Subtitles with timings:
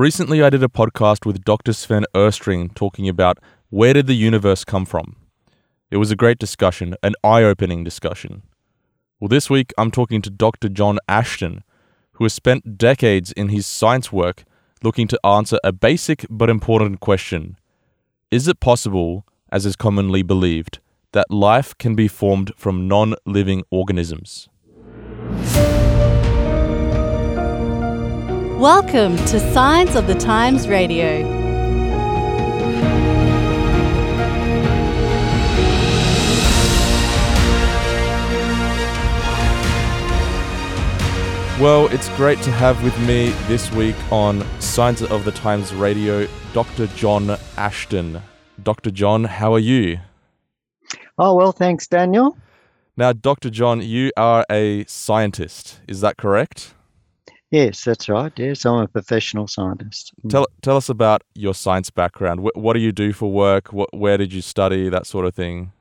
[0.00, 1.74] Recently, I did a podcast with Dr.
[1.74, 3.36] Sven Östring talking about
[3.68, 5.16] where did the universe come from?
[5.90, 8.40] It was a great discussion, an eye opening discussion.
[9.20, 10.70] Well, this week I'm talking to Dr.
[10.70, 11.64] John Ashton,
[12.12, 14.44] who has spent decades in his science work
[14.82, 17.58] looking to answer a basic but important question
[18.30, 20.78] Is it possible, as is commonly believed,
[21.12, 24.48] that life can be formed from non living organisms?
[28.60, 31.22] Welcome to Signs of the Times Radio.
[41.58, 46.28] Well, it's great to have with me this week on Signs of the Times Radio
[46.52, 46.86] Dr.
[46.88, 48.20] John Ashton.
[48.62, 48.90] Dr.
[48.90, 50.00] John, how are you?
[51.16, 52.36] Oh, well, thanks, Daniel.
[52.94, 53.48] Now, Dr.
[53.48, 56.74] John, you are a scientist, is that correct?
[57.50, 58.32] Yes, that's right.
[58.36, 60.12] Yes, I'm a professional scientist.
[60.24, 60.30] Mm.
[60.30, 62.40] Tell, tell us about your science background.
[62.40, 63.72] What, what do you do for work?
[63.72, 64.88] What, where did you study?
[64.88, 65.72] That sort of thing.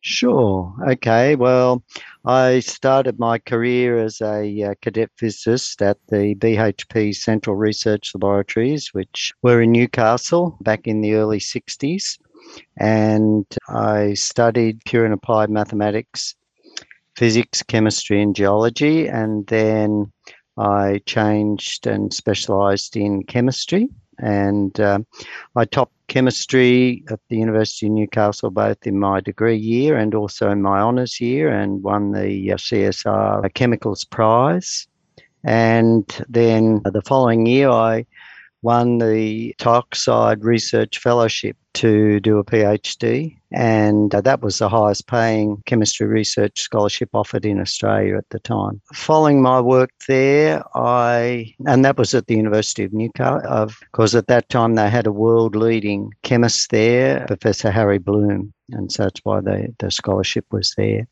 [0.00, 0.74] Sure.
[0.86, 1.34] Okay.
[1.34, 1.82] Well,
[2.26, 8.92] I started my career as a uh, cadet physicist at the BHP Central Research Laboratories,
[8.92, 12.18] which were in Newcastle back in the early 60s.
[12.76, 16.34] And I studied pure and applied mathematics,
[17.16, 19.06] physics, chemistry, and geology.
[19.06, 20.12] And then
[20.56, 23.88] I changed and specialised in chemistry.
[24.18, 25.00] And uh,
[25.56, 30.50] I topped chemistry at the University of Newcastle, both in my degree year and also
[30.50, 34.86] in my honours year, and won the uh, CSR Chemicals Prize.
[35.42, 38.06] And then the following year, I
[38.64, 45.06] won the Tioxide Research Fellowship to do a PhD, and uh, that was the highest
[45.06, 48.80] paying chemistry research scholarship offered in Australia at the time.
[48.94, 54.28] Following my work there, I, and that was at the University of Newcastle, because at
[54.28, 59.20] that time they had a world leading chemist there, Professor Harry Bloom, and so that's
[59.24, 61.06] why the, the scholarship was there.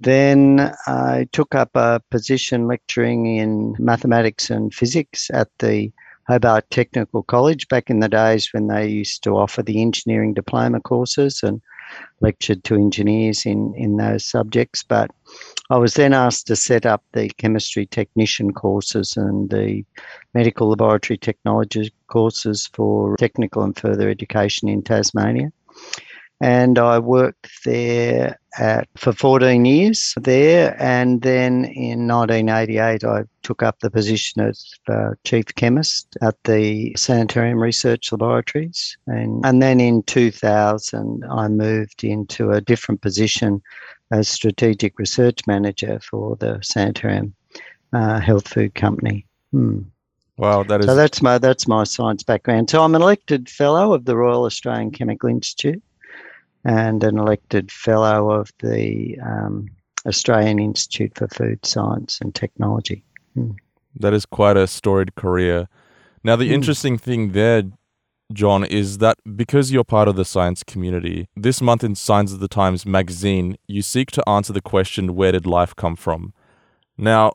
[0.00, 5.90] Then I took up a position lecturing in mathematics and physics at the
[6.28, 10.80] Hobart Technical College back in the days when they used to offer the engineering diploma
[10.80, 11.62] courses and
[12.20, 14.82] lectured to engineers in, in those subjects.
[14.82, 15.10] But
[15.70, 19.84] I was then asked to set up the chemistry technician courses and the
[20.34, 25.52] medical laboratory technology courses for technical and further education in Tasmania
[26.40, 30.76] and I worked there at, for 14 years there.
[30.80, 36.94] And then in 1988, I took up the position as uh, chief chemist at the
[36.96, 38.96] Sanitarium Research Laboratories.
[39.06, 43.62] And, and then in 2000, I moved into a different position
[44.10, 47.34] as strategic research manager for the Sanitarium
[47.92, 49.26] uh, Health Food Company.
[49.52, 49.82] Hmm.
[50.38, 50.94] Wow, that is so.
[50.94, 52.68] That's my that's my science background.
[52.68, 55.82] So I'm an elected fellow of the Royal Australian Chemical Institute,
[56.66, 59.68] and an elected fellow of the um,
[60.04, 63.04] Australian Institute for Food Science and Technology.
[63.34, 63.52] Hmm.
[63.94, 65.68] That is quite a storied career.
[66.24, 66.54] Now, the mm.
[66.54, 67.62] interesting thing there,
[68.32, 72.40] John, is that because you're part of the science community, this month in Signs of
[72.40, 76.34] the Times magazine, you seek to answer the question, Where did life come from?
[76.98, 77.34] Now,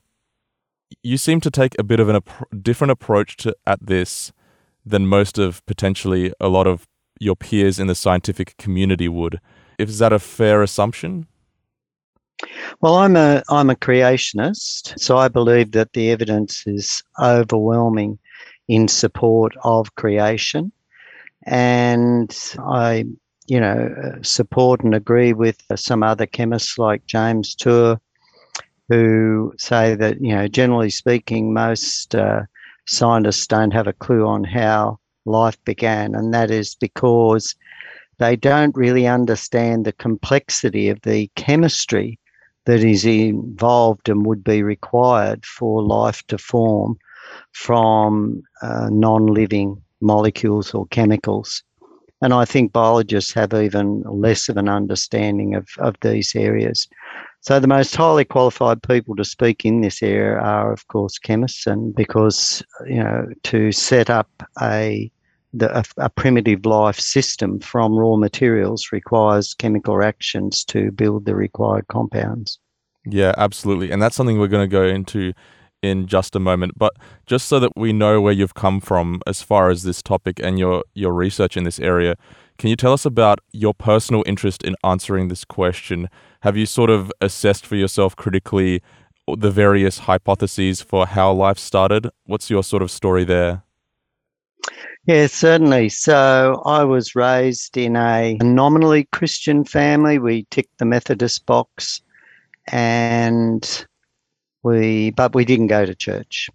[1.03, 4.33] you seem to take a bit of a ap- different approach to at this
[4.85, 6.85] than most of potentially a lot of
[7.21, 9.39] your peers in the scientific community would.
[9.77, 11.27] Is that a fair assumption?
[12.81, 18.17] Well, I'm a I'm a creationist, so I believe that the evidence is overwhelming
[18.67, 20.71] in support of creation,
[21.45, 23.05] and I,
[23.45, 28.01] you know, support and agree with some other chemists like James Tour,
[28.89, 32.41] who say that you know, generally speaking, most uh,
[32.87, 37.55] scientists don't have a clue on how life began, and that is because
[38.17, 42.19] they don't really understand the complexity of the chemistry
[42.65, 46.97] that is involved and would be required for life to form
[47.53, 51.63] from uh, non living molecules or chemicals.
[52.21, 56.87] And I think biologists have even less of an understanding of, of these areas.
[57.39, 61.65] So the most highly qualified people to speak in this area are, of course, chemists,
[61.65, 64.29] and because you know to set up
[64.61, 65.11] a
[65.53, 71.35] the, a, a, primitive life system from raw materials requires chemical reactions to build the
[71.35, 72.59] required compounds.
[73.05, 75.33] Yeah, absolutely, and that's something we're going to go into
[75.81, 76.73] in just a moment.
[76.77, 76.93] But
[77.25, 80.59] just so that we know where you've come from as far as this topic and
[80.59, 82.15] your your research in this area,
[82.57, 86.09] can you tell us about your personal interest in answering this question?
[86.41, 88.81] Have you sort of assessed for yourself critically
[89.27, 92.09] the various hypotheses for how life started?
[92.25, 93.63] What's your sort of story there?
[95.05, 95.89] Yeah, certainly.
[95.89, 100.19] So I was raised in a nominally Christian family.
[100.19, 102.01] We ticked the Methodist box
[102.67, 103.85] and
[104.63, 106.51] we but we didn't go to church.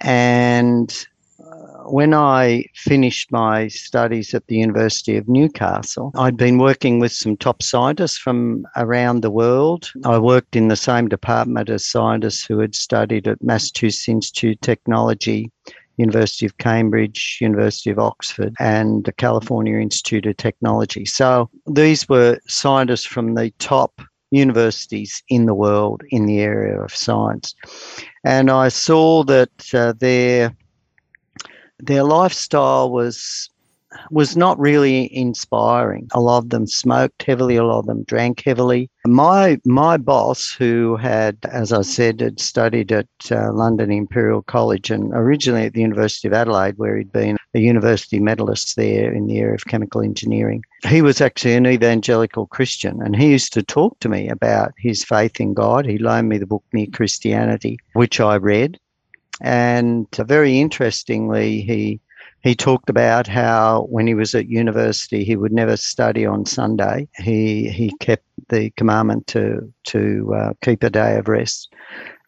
[0.00, 1.06] And
[1.40, 7.12] uh, when I finished my studies at the University of Newcastle, I'd been working with
[7.12, 9.90] some top scientists from around the world.
[10.04, 14.60] I worked in the same department as scientists who had studied at Massachusetts Institute of
[14.60, 15.50] Technology,
[15.98, 21.04] University of Cambridge, University of Oxford, and the California Institute of Technology.
[21.04, 24.00] So these were scientists from the top
[24.30, 27.54] universities in the world in the area of science.
[28.24, 30.54] And I saw that uh, their
[31.80, 33.50] their lifestyle was
[34.10, 36.08] was not really inspiring.
[36.12, 38.90] A lot of them smoked heavily, a lot of them drank heavily.
[39.06, 44.90] My my boss, who had, as I said, had studied at uh, London Imperial College
[44.90, 49.26] and originally at the University of Adelaide, where he'd been a university medalist there in
[49.26, 50.62] the area of chemical engineering.
[50.86, 55.04] He was actually an evangelical Christian, and he used to talk to me about his
[55.04, 55.86] faith in God.
[55.86, 58.78] He loaned me the book Mere Christianity, which I read
[59.40, 62.00] and very interestingly, he
[62.42, 67.08] he talked about how when he was at university he would never study on Sunday.
[67.16, 71.72] He he kept the commandment to to uh, keep a day of rest.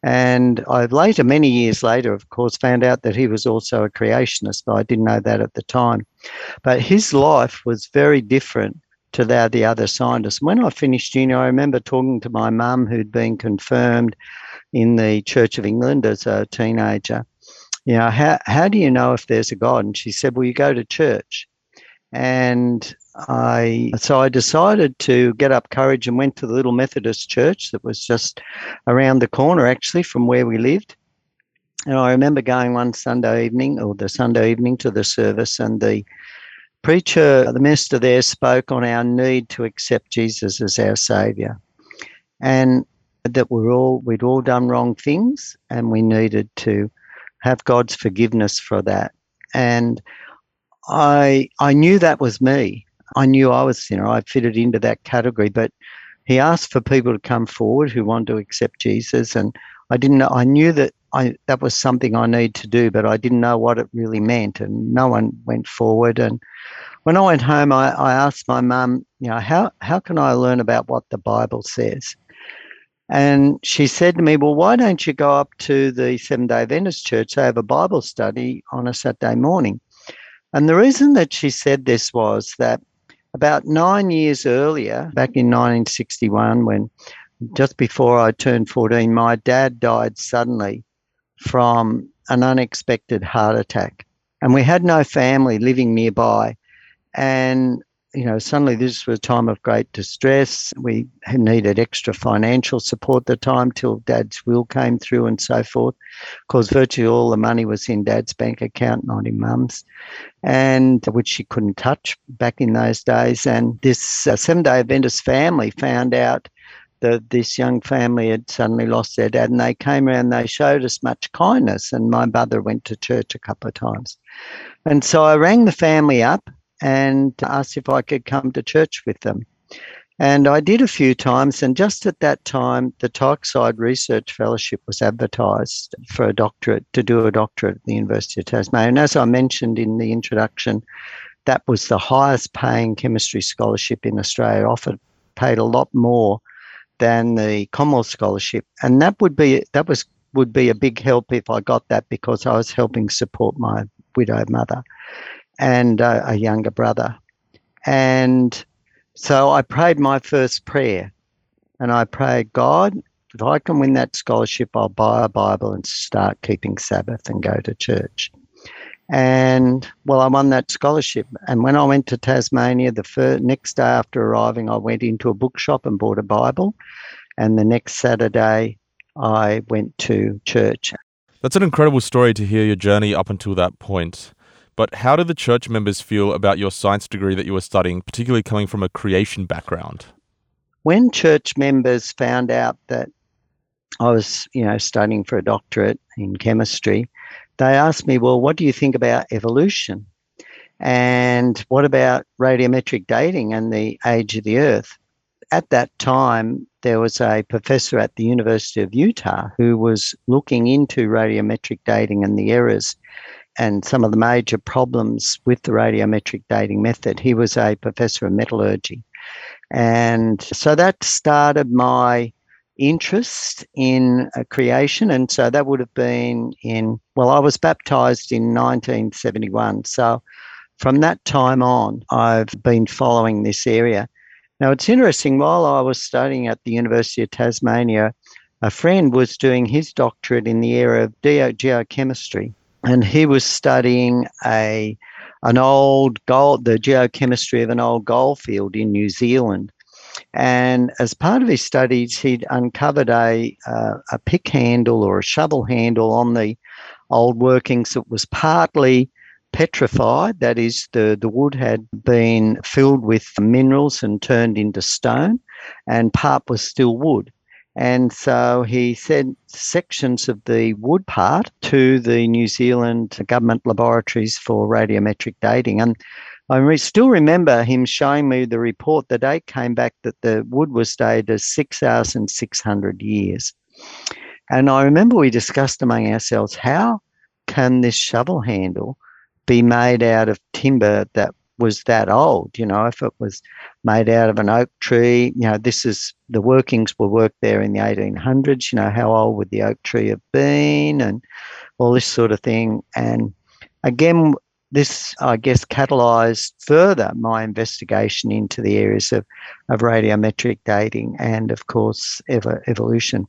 [0.02, 3.90] And I later, many years later, of course, found out that he was also a
[3.90, 6.06] creationist, but I didn't know that at the time.
[6.62, 8.78] But his life was very different
[9.12, 10.40] to that the other scientists.
[10.40, 14.16] When I finished uni, I remember talking to my mum who'd been confirmed
[14.72, 17.26] in the Church of England as a teenager.
[17.84, 19.84] You know, how, how do you know if there's a God?
[19.84, 21.48] And she said, Well, you go to church.
[22.12, 22.94] And
[23.28, 27.70] I so I decided to get up courage and went to the little Methodist church
[27.70, 28.40] that was just
[28.86, 30.96] around the corner actually from where we lived.
[31.86, 35.80] And I remember going one Sunday evening or the Sunday evening to the service and
[35.80, 36.04] the
[36.82, 41.58] preacher, the minister there spoke on our need to accept Jesus as our savior.
[42.40, 42.84] And
[43.24, 46.90] that we're all we'd all done wrong things and we needed to
[47.40, 49.12] have God's forgiveness for that.
[49.54, 50.00] And
[50.88, 52.86] I I knew that was me.
[53.16, 54.06] I knew I was sinner.
[54.06, 55.48] I fitted into that category.
[55.48, 55.72] But
[56.24, 59.54] he asked for people to come forward who want to accept Jesus, and
[59.90, 60.30] I didn't know.
[60.30, 63.58] I knew that I that was something I need to do, but I didn't know
[63.58, 66.18] what it really meant, and no one went forward.
[66.18, 66.40] And
[67.02, 70.32] when I went home, I, I asked my mum, you know, how how can I
[70.32, 72.14] learn about what the Bible says?
[73.10, 76.62] And she said to me, Well, why don't you go up to the Seventh day
[76.62, 77.34] Adventist church?
[77.34, 79.80] They have a Bible study on a Saturday morning.
[80.52, 82.80] And the reason that she said this was that
[83.34, 86.90] about nine years earlier, back in 1961, when
[87.54, 90.84] just before I turned 14, my dad died suddenly
[91.38, 94.06] from an unexpected heart attack.
[94.42, 96.56] And we had no family living nearby.
[97.14, 97.82] And
[98.14, 100.72] you know, suddenly this was a time of great distress.
[100.76, 105.94] We needed extra financial support the time till dad's will came through and so forth.
[106.42, 109.84] Of course, virtually all the money was in dad's bank account, not in mum's,
[110.42, 113.46] and which she couldn't touch back in those days.
[113.46, 116.48] And this uh, Seven Day Adventist family found out
[116.98, 120.30] that this young family had suddenly lost their dad, and they came around.
[120.30, 124.18] They showed us much kindness, and my mother went to church a couple of times.
[124.84, 129.02] And so I rang the family up and asked if I could come to church
[129.06, 129.46] with them.
[130.18, 134.82] And I did a few times, and just at that time, the Tioxide Research Fellowship
[134.86, 138.88] was advertised for a doctorate, to do a doctorate at the University of Tasmania.
[138.88, 140.82] And as I mentioned in the introduction,
[141.46, 145.00] that was the highest paying chemistry scholarship in Australia, offered
[145.36, 146.40] paid a lot more
[146.98, 148.66] than the Commonwealth Scholarship.
[148.82, 152.08] And that would be that was would be a big help if I got that
[152.10, 153.84] because I was helping support my
[154.16, 154.82] widowed mother
[155.60, 157.16] and uh, a younger brother.
[157.86, 158.64] And
[159.14, 161.12] so I prayed my first prayer
[161.78, 163.00] and I prayed, God,
[163.34, 167.42] if I can win that scholarship, I'll buy a Bible and start keeping Sabbath and
[167.42, 168.32] go to church.
[169.12, 171.26] And well, I won that scholarship.
[171.46, 175.28] And when I went to Tasmania, the first, next day after arriving, I went into
[175.28, 176.74] a bookshop and bought a Bible.
[177.36, 178.78] And the next Saturday,
[179.16, 180.94] I went to church.
[181.42, 184.32] That's an incredible story to hear your journey up until that point.
[184.80, 188.00] But how did the church members feel about your science degree that you were studying,
[188.00, 190.06] particularly coming from a creation background?
[190.84, 193.10] When church members found out that
[194.00, 197.10] I was, you know, studying for a doctorate in chemistry,
[197.58, 200.06] they asked me, "Well, what do you think about evolution?
[200.78, 204.96] And what about radiometric dating and the age of the Earth?"
[205.52, 210.68] At that time, there was a professor at the University of Utah who was looking
[210.68, 212.96] into radiometric dating and the errors
[213.58, 217.20] and some of the major problems with the radiometric dating method.
[217.20, 219.02] He was a professor of metallurgy.
[219.70, 222.32] And so that started my
[222.78, 225.10] interest in uh, creation.
[225.10, 229.84] And so that would have been in, well, I was baptized in 1971.
[229.84, 230.22] So
[230.78, 234.08] from that time on, I've been following this area.
[234.60, 238.14] Now, it's interesting, while I was studying at the University of Tasmania,
[238.62, 242.52] a friend was doing his doctorate in the area of geochemistry,
[242.84, 244.96] and he was studying a
[245.42, 249.72] an old gold, the geochemistry of an old gold field in New Zealand.
[250.34, 255.24] And as part of his studies, he'd uncovered a, uh, a pick handle or a
[255.24, 256.56] shovel handle on the
[257.08, 259.08] old workings that was partly
[259.52, 260.40] petrified.
[260.40, 265.40] That is, the, the wood had been filled with minerals and turned into stone,
[265.88, 267.32] and part was still wood.
[267.80, 274.36] And so he sent sections of the wood part to the New Zealand government laboratories
[274.36, 275.80] for radiometric dating.
[275.80, 275.96] And
[276.50, 279.08] I still remember him showing me the report.
[279.08, 283.54] The date came back that the wood was dated as 6,600 years.
[284.50, 287.00] And I remember we discussed among ourselves how
[287.46, 288.98] can this shovel handle
[289.46, 292.50] be made out of timber that was that old.
[292.58, 293.40] You know, if it was
[293.84, 297.62] made out of an oak tree, you know, this is the workings were worked there
[297.62, 298.72] in the 1800s.
[298.72, 301.22] You know, how old would the oak tree have been, and
[301.78, 302.82] all this sort of thing.
[302.96, 303.32] And
[303.84, 304.34] again,
[304.72, 309.26] this, I guess, catalysed further my investigation into the areas of,
[309.68, 313.26] of radiometric dating and, of course, ever, evolution.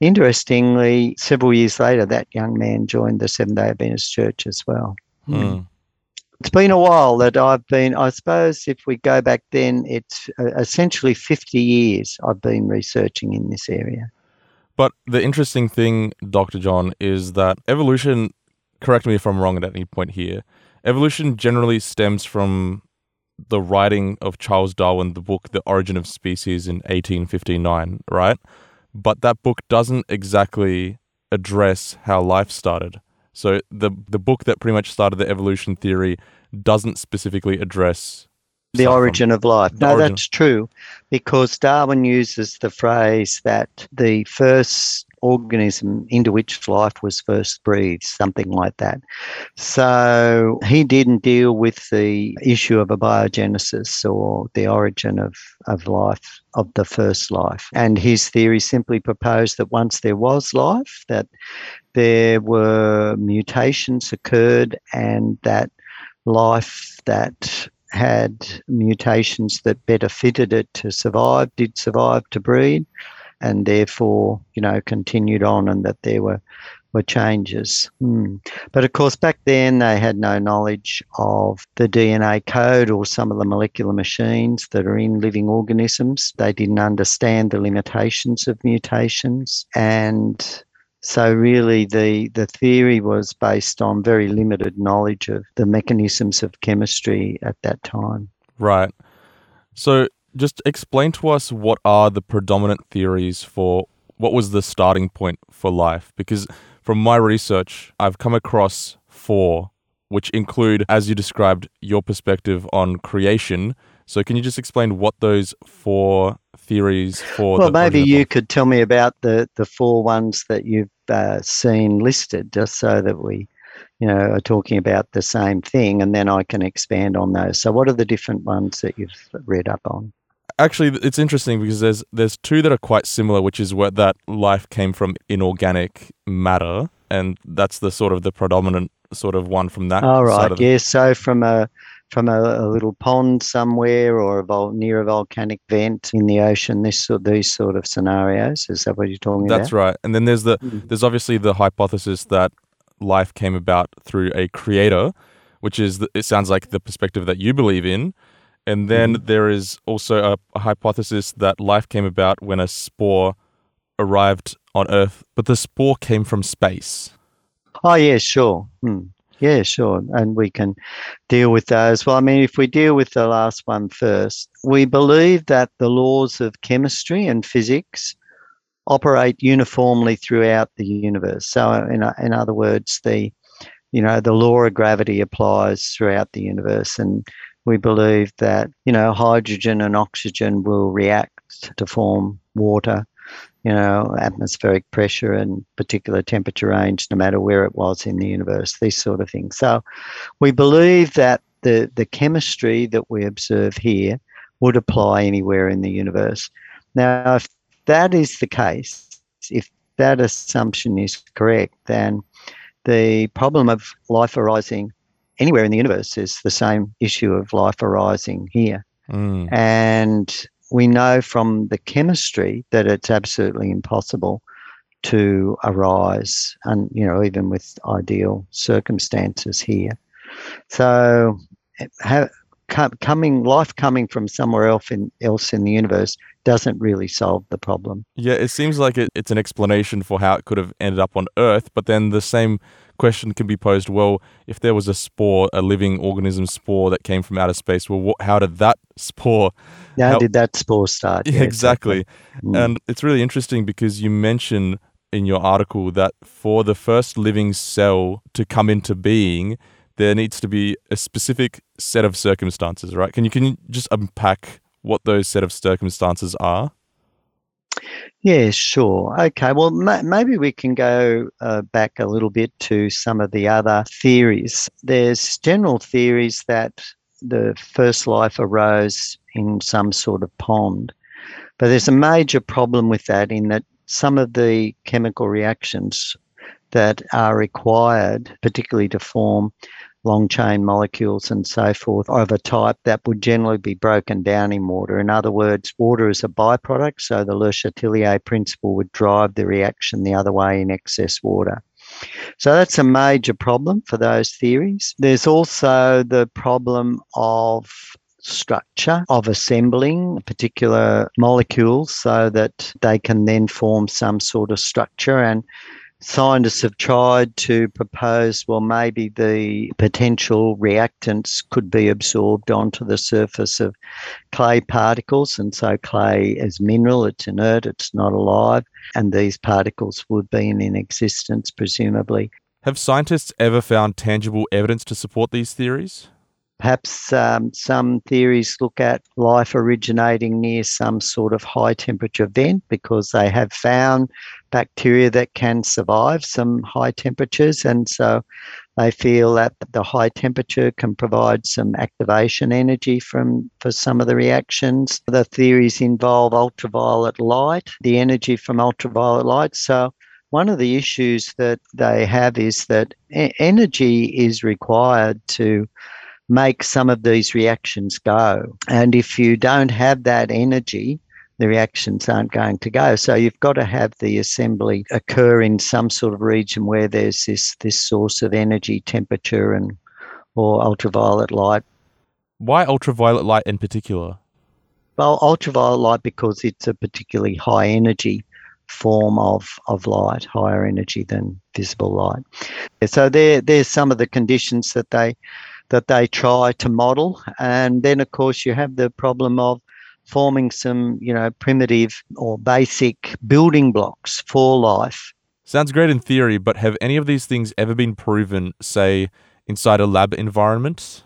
[0.00, 4.96] Interestingly, several years later, that young man joined the Seventh day Adventist Church as well.
[5.28, 5.66] Mm
[6.40, 10.28] it's been a while that I've been, I suppose if we go back then, it's
[10.38, 14.10] uh, essentially 50 years I've been researching in this area.
[14.76, 16.58] But the interesting thing, Dr.
[16.58, 18.34] John, is that evolution,
[18.80, 20.42] correct me if I'm wrong at any point here,
[20.84, 22.82] evolution generally stems from
[23.48, 28.38] the writing of Charles Darwin, the book The Origin of Species in 1859, right?
[28.94, 30.98] But that book doesn't exactly
[31.32, 33.00] address how life started.
[33.34, 36.16] So the the book that pretty much started the evolution theory
[36.62, 38.26] doesn't specifically address
[38.74, 39.72] the origin of life.
[39.80, 40.08] No, origin.
[40.08, 40.68] that's true,
[41.10, 48.02] because Darwin uses the phrase that the first organism into which life was first breathed,
[48.02, 49.00] something like that.
[49.56, 55.34] So he didn't deal with the issue of abiogenesis or the origin of,
[55.66, 57.68] of life, of the first life.
[57.72, 61.26] And his theory simply proposed that once there was life, that
[61.94, 65.70] there were mutations occurred and that
[66.26, 72.84] life that had mutations that better fitted it to survive, did survive to breed,
[73.40, 76.40] and therefore, you know, continued on, and that there were
[76.94, 77.90] were changes.
[77.98, 78.36] Hmm.
[78.72, 83.32] But of course, back then they had no knowledge of the DNA code or some
[83.32, 86.32] of the molecular machines that are in living organisms.
[86.38, 90.64] They didn't understand the limitations of mutations, and
[91.04, 96.58] so really the, the theory was based on very limited knowledge of the mechanisms of
[96.62, 98.30] chemistry at that time.
[98.58, 98.90] Right.
[99.74, 105.10] So just explain to us what are the predominant theories for what was the starting
[105.10, 106.10] point for life?
[106.16, 106.46] Because
[106.80, 109.72] from my research, I've come across four,
[110.08, 113.74] which include, as you described, your perspective on creation.
[114.06, 117.58] So can you just explain what those four theories for?
[117.58, 121.98] Well, maybe you could tell me about the the four ones that you've uh, seen
[121.98, 123.48] listed, just so that we,
[124.00, 127.60] you know, are talking about the same thing, and then I can expand on those.
[127.60, 130.12] So, what are the different ones that you've read up on?
[130.58, 134.16] Actually, it's interesting because there's there's two that are quite similar, which is what that
[134.28, 139.68] life came from inorganic matter, and that's the sort of the predominant sort of one
[139.68, 140.04] from that.
[140.04, 140.60] All right, yes.
[140.60, 141.68] Yeah, so from a
[142.14, 146.40] from a, a, little pond somewhere or a vol- near a volcanic vent in the
[146.40, 146.82] ocean.
[146.82, 148.66] This sort, these sort of scenarios.
[148.70, 149.62] Is that what you're talking That's about?
[149.62, 149.96] That's right.
[150.04, 150.88] And then there's the mm.
[150.88, 152.52] there's obviously the hypothesis that
[153.00, 155.10] life came about through a creator,
[155.60, 158.14] which is the, it sounds like the perspective that you believe in.
[158.66, 159.26] And then mm.
[159.26, 163.34] there is also a, a hypothesis that life came about when a spore
[163.98, 167.10] arrived on Earth, but the spore came from space.
[167.82, 168.68] Oh yeah, sure.
[168.82, 169.06] Hmm.
[169.40, 170.02] Yeah, sure.
[170.12, 170.74] And we can
[171.28, 172.06] deal with those.
[172.06, 175.90] Well, I mean, if we deal with the last one first, we believe that the
[175.90, 178.14] laws of chemistry and physics
[178.86, 181.46] operate uniformly throughout the universe.
[181.48, 183.32] So, in, in other words, the
[183.92, 187.26] you know the law of gravity applies throughout the universe, and
[187.64, 193.06] we believe that you know hydrogen and oxygen will react to form water
[193.64, 198.28] you know, atmospheric pressure and particular temperature range, no matter where it was in the
[198.28, 199.56] universe, these sort of things.
[199.56, 199.82] So
[200.40, 204.20] we believe that the, the chemistry that we observe here
[204.60, 206.50] would apply anywhere in the universe.
[206.94, 207.48] Now, if
[207.86, 209.08] that is the case,
[209.50, 212.20] if that assumption is correct, then
[212.84, 214.92] the problem of life arising
[215.38, 218.84] anywhere in the universe is the same issue of life arising here.
[219.10, 219.52] Mm.
[219.52, 224.42] And we know from the chemistry that it's absolutely impossible
[225.04, 229.92] to arise, and you know, even with ideal circumstances here.
[230.68, 231.38] So,
[232.00, 232.30] have,
[233.00, 237.58] coming life coming from somewhere else in else in the universe doesn't really solve the
[237.58, 238.04] problem.
[238.16, 241.16] Yeah, it seems like it, it's an explanation for how it could have ended up
[241.16, 242.58] on Earth, but then the same
[243.04, 247.02] question can be posed well, if there was a spore, a living organism spore that
[247.04, 249.50] came from outer space, well, what, how did that spore?
[249.98, 251.28] How, how did that spore start?
[251.34, 252.00] Yeah, exactly.
[252.00, 252.50] exactly.
[252.50, 252.64] Mm.
[252.64, 254.78] And it's really interesting because you mention
[255.12, 259.58] in your article that for the first living cell to come into being,
[259.96, 263.12] there needs to be a specific set of circumstances, right?
[263.12, 266.72] Can you can you just unpack what those set of circumstances are?
[268.22, 269.20] Yeah, sure.
[269.20, 273.48] Okay, well, maybe we can go uh, back a little bit to some of the
[273.48, 274.70] other theories.
[274.82, 276.82] There's general theories that
[277.20, 280.92] the first life arose in some sort of pond,
[281.58, 286.16] but there's a major problem with that in that some of the chemical reactions
[286.70, 289.52] that are required, particularly to form
[290.04, 294.52] long chain molecules and so forth of a type that would generally be broken down
[294.52, 294.98] in water.
[294.98, 299.46] In other words, water is a byproduct, so the Le Chatelier principle would drive the
[299.46, 301.62] reaction the other way in excess water.
[302.38, 304.94] So that's a major problem for those theories.
[304.98, 307.70] There's also the problem of
[308.20, 315.22] structure of assembling particular molecules so that they can then form some sort of structure
[315.22, 315.44] and
[316.04, 322.98] scientists have tried to propose well, maybe the potential reactants could be absorbed onto the
[322.98, 323.74] surface of
[324.32, 325.38] clay particles.
[325.38, 330.50] And so, clay as mineral, it's inert, it's not alive, and these particles would be
[330.50, 332.30] in existence, presumably.
[332.62, 336.08] Have scientists ever found tangible evidence to support these theories?
[336.64, 342.62] Perhaps um, some theories look at life originating near some sort of high temperature vent
[342.70, 344.08] because they have found
[344.50, 347.66] bacteria that can survive some high temperatures.
[347.66, 348.24] And so
[348.78, 354.06] they feel that the high temperature can provide some activation energy from for some of
[354.06, 355.02] the reactions.
[355.06, 359.54] The theories involve ultraviolet light, the energy from ultraviolet light.
[359.54, 359.92] So
[360.30, 365.68] one of the issues that they have is that energy is required to
[366.28, 368.56] make some of these reactions go.
[368.68, 370.98] And if you don't have that energy,
[371.38, 372.96] the reactions aren't going to go.
[372.96, 377.24] So you've got to have the assembly occur in some sort of region where there's
[377.24, 379.76] this this source of energy, temperature, and
[380.36, 381.62] or ultraviolet light.
[382.38, 384.18] Why ultraviolet light in particular?
[384.96, 388.24] Well, ultraviolet light because it's a particularly high energy
[388.68, 392.22] form of, of light, higher energy than visible light.
[392.88, 395.16] So there there's some of the conditions that they
[395.74, 397.20] that they try to model.
[397.40, 399.60] And then, of course, you have the problem of
[400.04, 405.12] forming some, you know, primitive or basic building blocks for life.
[405.42, 409.10] Sounds great in theory, but have any of these things ever been proven, say,
[409.48, 411.02] inside a lab environment?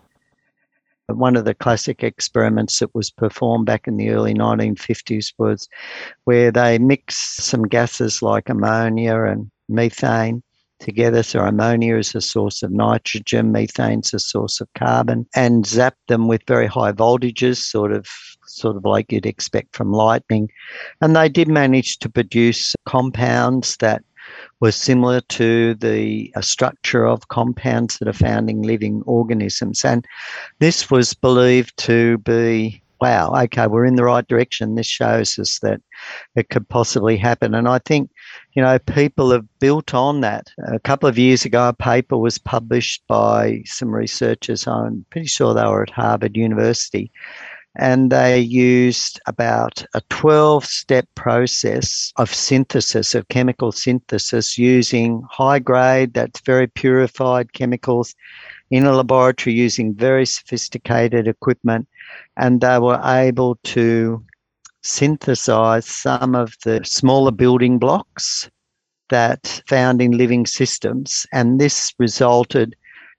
[1.07, 5.67] One of the classic experiments that was performed back in the early 1950s was
[6.25, 10.43] where they mixed some gases like ammonia and methane
[10.79, 11.23] together.
[11.23, 15.95] So ammonia is a source of nitrogen, methane is a source of carbon, and zap
[16.07, 18.07] them with very high voltages, sort of
[18.47, 20.49] sort of like you'd expect from lightning.
[21.01, 24.03] And they did manage to produce compounds that
[24.59, 29.85] were similar to the uh, structure of compounds that are found in living organisms.
[29.85, 30.05] And
[30.59, 34.75] this was believed to be wow, okay, we're in the right direction.
[34.75, 35.81] This shows us that
[36.35, 37.53] it could possibly happen.
[37.53, 38.09] And I think,
[38.53, 40.51] you know, people have built on that.
[40.67, 44.67] A couple of years ago, a paper was published by some researchers.
[44.67, 47.11] I'm pretty sure they were at Harvard University.
[47.75, 55.59] And they used about a 12 step process of synthesis, of chemical synthesis, using high
[55.59, 58.15] grade, that's very purified chemicals
[58.69, 61.87] in a laboratory using very sophisticated equipment
[62.37, 64.23] and they were able to
[64.81, 68.49] synthesize some of the smaller building blocks
[69.09, 71.25] that found in living systems.
[71.33, 72.75] And this resulted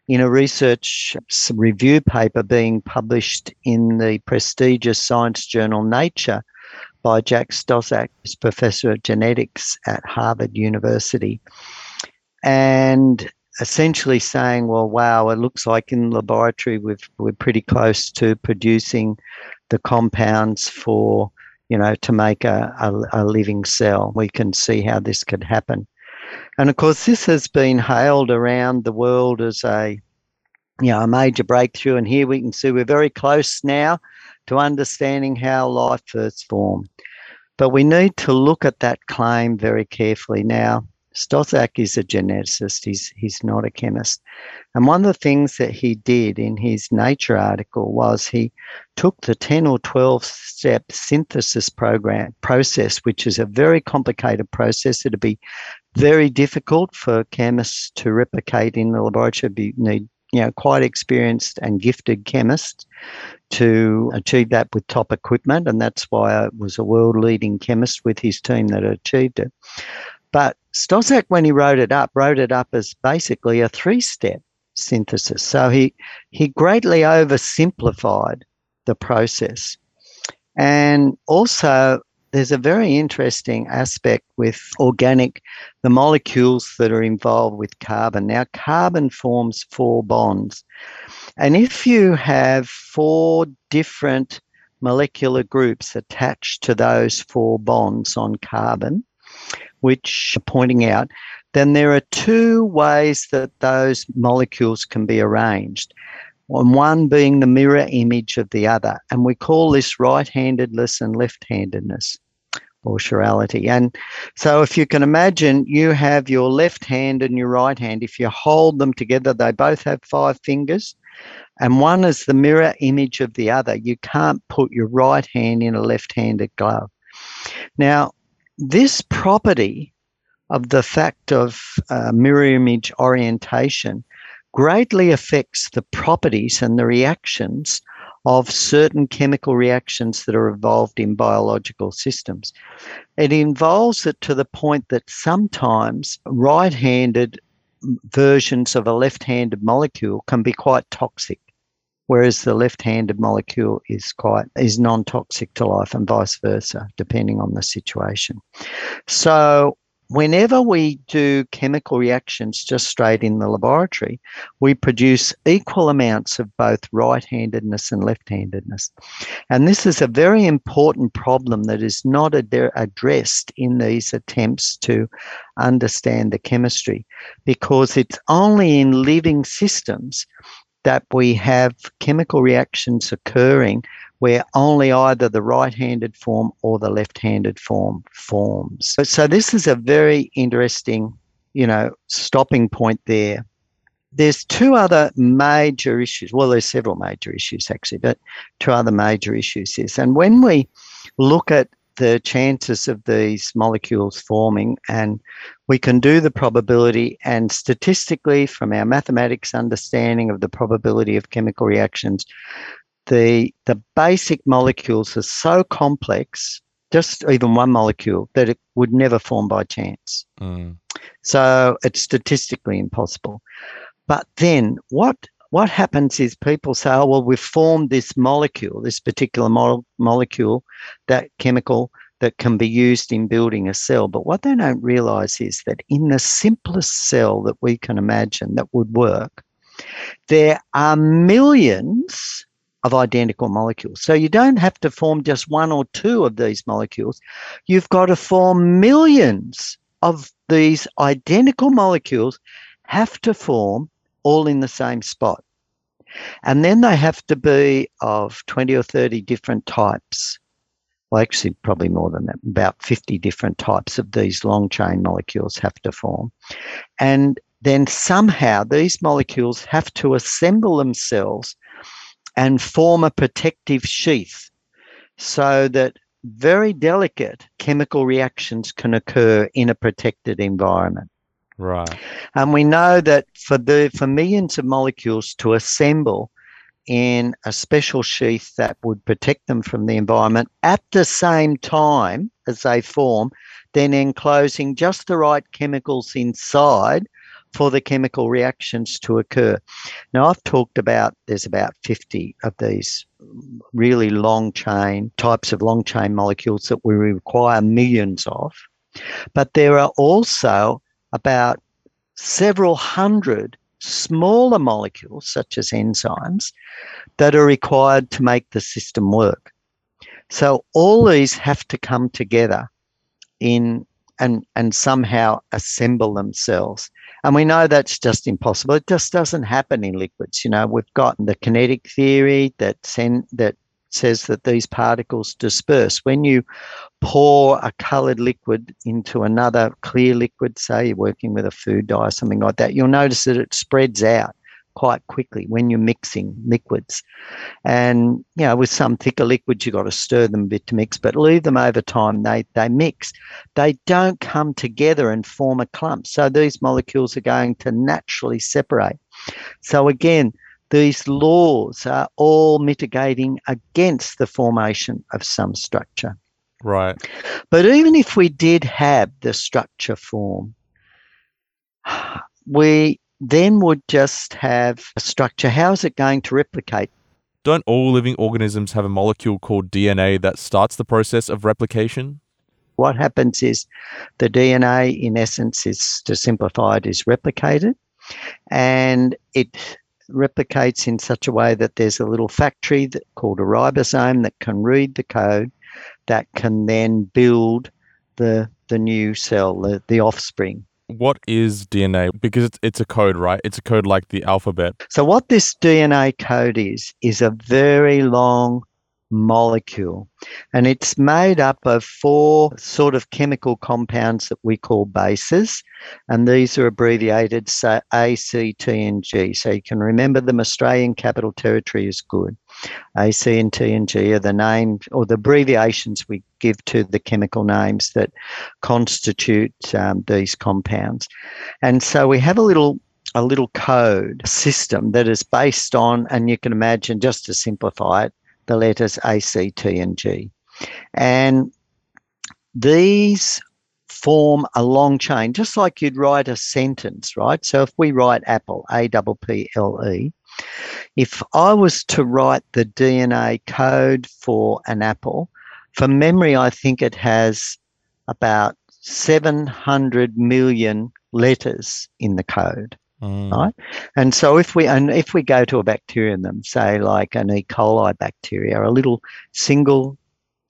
[0.08, 1.16] in a research
[1.54, 6.42] review paper being published in the prestigious science journal Nature
[7.02, 11.40] by Jack who's professor of genetics at Harvard University.
[12.42, 13.30] And
[13.60, 18.36] essentially saying, well, wow, it looks like in the laboratory we've, we're pretty close to
[18.36, 19.18] producing
[19.68, 21.30] the compounds for,
[21.68, 24.12] you know, to make a, a, a living cell.
[24.14, 25.86] We can see how this could happen.
[26.58, 30.00] And of course, this has been hailed around the world as a,
[30.80, 31.96] you know, a major breakthrough.
[31.96, 33.98] And here we can see we're very close now
[34.46, 36.88] to understanding how life first formed.
[37.56, 40.42] But we need to look at that claim very carefully.
[40.42, 44.22] Now, Szostak is a geneticist, he's, he's not a chemist.
[44.74, 48.52] And one of the things that he did in his Nature article was he
[48.96, 55.04] took the 10 or 12 step synthesis program process, which is a very complicated process.
[55.04, 55.38] It'd be
[55.96, 59.52] very difficult for chemists to replicate in the laboratory.
[59.56, 62.86] You need you know, quite experienced and gifted chemists
[63.50, 65.66] to achieve that with top equipment.
[65.66, 69.52] And that's why I was a world leading chemist with his team that achieved it.
[70.32, 74.40] But Szostak, when he wrote it up, wrote it up as basically a three step
[74.74, 75.42] synthesis.
[75.42, 75.94] So he,
[76.30, 78.42] he greatly oversimplified
[78.86, 79.76] the process.
[80.56, 82.00] And also,
[82.32, 85.42] there's a very interesting aspect with organic,
[85.82, 88.26] the molecules that are involved with carbon.
[88.26, 90.64] Now, carbon forms four bonds.
[91.36, 94.40] And if you have four different
[94.80, 99.04] molecular groups attached to those four bonds on carbon,
[99.80, 101.10] which are pointing out,
[101.52, 105.92] then there are two ways that those molecules can be arranged.
[106.46, 108.98] One being the mirror image of the other.
[109.10, 112.18] And we call this right handedness and left handedness
[112.82, 113.68] or chirality.
[113.68, 113.94] And
[114.36, 118.02] so if you can imagine, you have your left hand and your right hand.
[118.02, 120.96] If you hold them together, they both have five fingers.
[121.60, 123.76] And one is the mirror image of the other.
[123.76, 126.90] You can't put your right hand in a left handed glove.
[127.76, 128.12] Now,
[128.60, 129.92] this property
[130.50, 134.04] of the fact of uh, mirror image orientation
[134.52, 137.80] greatly affects the properties and the reactions
[138.26, 142.52] of certain chemical reactions that are involved in biological systems.
[143.16, 147.40] It involves it to the point that sometimes right handed
[148.10, 151.40] versions of a left handed molecule can be quite toxic
[152.10, 157.54] whereas the left-handed molecule is quite is non-toxic to life and vice versa depending on
[157.54, 158.36] the situation.
[159.06, 164.18] So whenever we do chemical reactions just straight in the laboratory
[164.58, 168.90] we produce equal amounts of both right-handedness and left-handedness.
[169.48, 174.76] And this is a very important problem that is not ad- addressed in these attempts
[174.78, 175.08] to
[175.58, 177.06] understand the chemistry
[177.44, 180.26] because it's only in living systems
[180.84, 183.84] that we have chemical reactions occurring
[184.20, 188.90] where only either the right-handed form or the left-handed form forms.
[188.90, 191.12] So, so this is a very interesting,
[191.54, 193.46] you know, stopping point there.
[194.12, 196.32] There's two other major issues.
[196.32, 198.18] Well, there's several major issues actually, but
[198.58, 200.68] two other major issues is, and when we
[201.16, 205.20] look at the chances of these molecules forming and
[205.68, 211.30] we can do the probability and statistically from our mathematics understanding of the probability of
[211.30, 212.24] chemical reactions
[213.06, 219.18] the the basic molecules are so complex just even one molecule that it would never
[219.18, 220.76] form by chance mm.
[221.22, 223.40] so it's statistically impossible
[224.06, 225.16] but then what
[225.50, 230.64] what happens is people say, oh, well, we've formed this molecule, this particular mo- molecule,
[231.08, 234.06] that chemical that can be used in building a cell.
[234.06, 238.54] But what they don't realize is that in the simplest cell that we can imagine
[238.54, 239.42] that would work,
[240.28, 242.46] there are millions
[242.84, 244.00] of identical molecules.
[244.00, 247.20] So you don't have to form just one or two of these molecules.
[247.66, 252.38] You've got to form millions of these identical molecules
[252.84, 253.89] have to form
[254.22, 255.44] all in the same spot.
[256.42, 260.38] And then they have to be of 20 or 30 different types.
[261.10, 262.36] Well, actually, probably more than that.
[262.46, 266.32] About 50 different types of these long chain molecules have to form.
[266.98, 271.56] And then somehow these molecules have to assemble themselves
[272.36, 274.50] and form a protective sheath
[275.18, 281.10] so that very delicate chemical reactions can occur in a protected environment.
[281.60, 281.94] Right.
[282.34, 286.30] And we know that for the for millions of molecules to assemble
[286.86, 292.30] in a special sheath that would protect them from the environment at the same time
[292.46, 293.30] as they form,
[293.74, 297.06] then enclosing just the right chemicals inside
[297.52, 299.58] for the chemical reactions to occur.
[300.14, 303.04] Now, I've talked about there's about 50 of these
[303.74, 308.54] really long chain types of long chain molecules that we require millions of.
[309.34, 310.80] But there are also
[311.12, 311.62] about
[312.14, 316.52] several hundred smaller molecules, such as enzymes,
[317.16, 319.52] that are required to make the system work.
[320.28, 322.70] So all these have to come together
[323.40, 323.86] in
[324.20, 326.90] and and somehow assemble themselves.
[327.24, 328.74] And we know that's just impossible.
[328.74, 330.44] It just doesn't happen in liquids.
[330.44, 333.56] You know, we've got the kinetic theory that send, that
[333.94, 335.98] says that these particles disperse.
[336.04, 336.42] When you
[337.00, 342.06] pour a colored liquid into another clear liquid, say you're working with a food dye
[342.06, 344.34] or something like that, you'll notice that it spreads out
[344.74, 347.02] quite quickly when you're mixing liquids.
[347.64, 350.74] And, you know, with some thicker liquids, you've got to stir them a bit to
[350.74, 353.12] mix, but leave them over time, they, they mix.
[353.56, 356.06] They don't come together and form a clump.
[356.06, 358.98] So these molecules are going to naturally separate.
[359.60, 360.32] So again,
[360.70, 366.16] these laws are all mitigating against the formation of some structure.
[366.62, 366.96] Right.
[367.50, 370.54] But even if we did have the structure form,
[372.46, 375.48] we then would just have a structure.
[375.48, 376.90] How is it going to replicate?
[377.42, 382.20] Don't all living organisms have a molecule called DNA that starts the process of replication?
[382.76, 383.66] What happens is
[384.18, 387.74] the DNA, in essence, is to simplify it, is replicated
[388.50, 389.78] and it
[390.12, 394.38] replicates in such a way that there's a little factory that, called a ribosome that
[394.40, 395.50] can read the code
[396.06, 397.70] that can then build
[398.16, 400.64] the the new cell, the, the offspring.
[400.86, 402.10] What is DNA?
[402.20, 403.40] Because it's, it's a code, right?
[403.44, 404.74] It's a code like the alphabet.
[404.90, 408.62] So what this DNA code is is a very long
[409.10, 410.08] molecule.
[410.52, 415.62] And it's made up of four sort of chemical compounds that we call bases.
[416.08, 419.34] And these are abbreviated so A, C, T, and G.
[419.34, 420.40] So you can remember them.
[420.40, 422.36] Australian Capital Territory is good.
[422.96, 426.84] A, C, and T, and G are the names or the abbreviations we give to
[426.84, 428.12] the chemical names that
[428.60, 431.08] constitute um, these compounds.
[431.62, 432.78] And so we have a little
[433.14, 438.04] a little code system that is based on, and you can imagine, just to simplify
[438.04, 438.14] it,
[438.50, 440.28] the letters A, C, T, and G.
[440.94, 441.52] And
[442.52, 443.40] these
[443.88, 447.44] form a long chain, just like you'd write a sentence, right?
[447.44, 450.12] So if we write apple, A double P L E,
[450.96, 455.30] if I was to write the DNA code for an apple,
[455.74, 457.56] from memory, I think it has
[458.08, 462.76] about 700 million letters in the code.
[463.02, 463.32] Mm.
[463.32, 463.54] Right.
[463.96, 467.30] And so if we and if we go to a bacterium, them say like an
[467.30, 467.44] E.
[467.44, 469.96] coli bacteria, a little single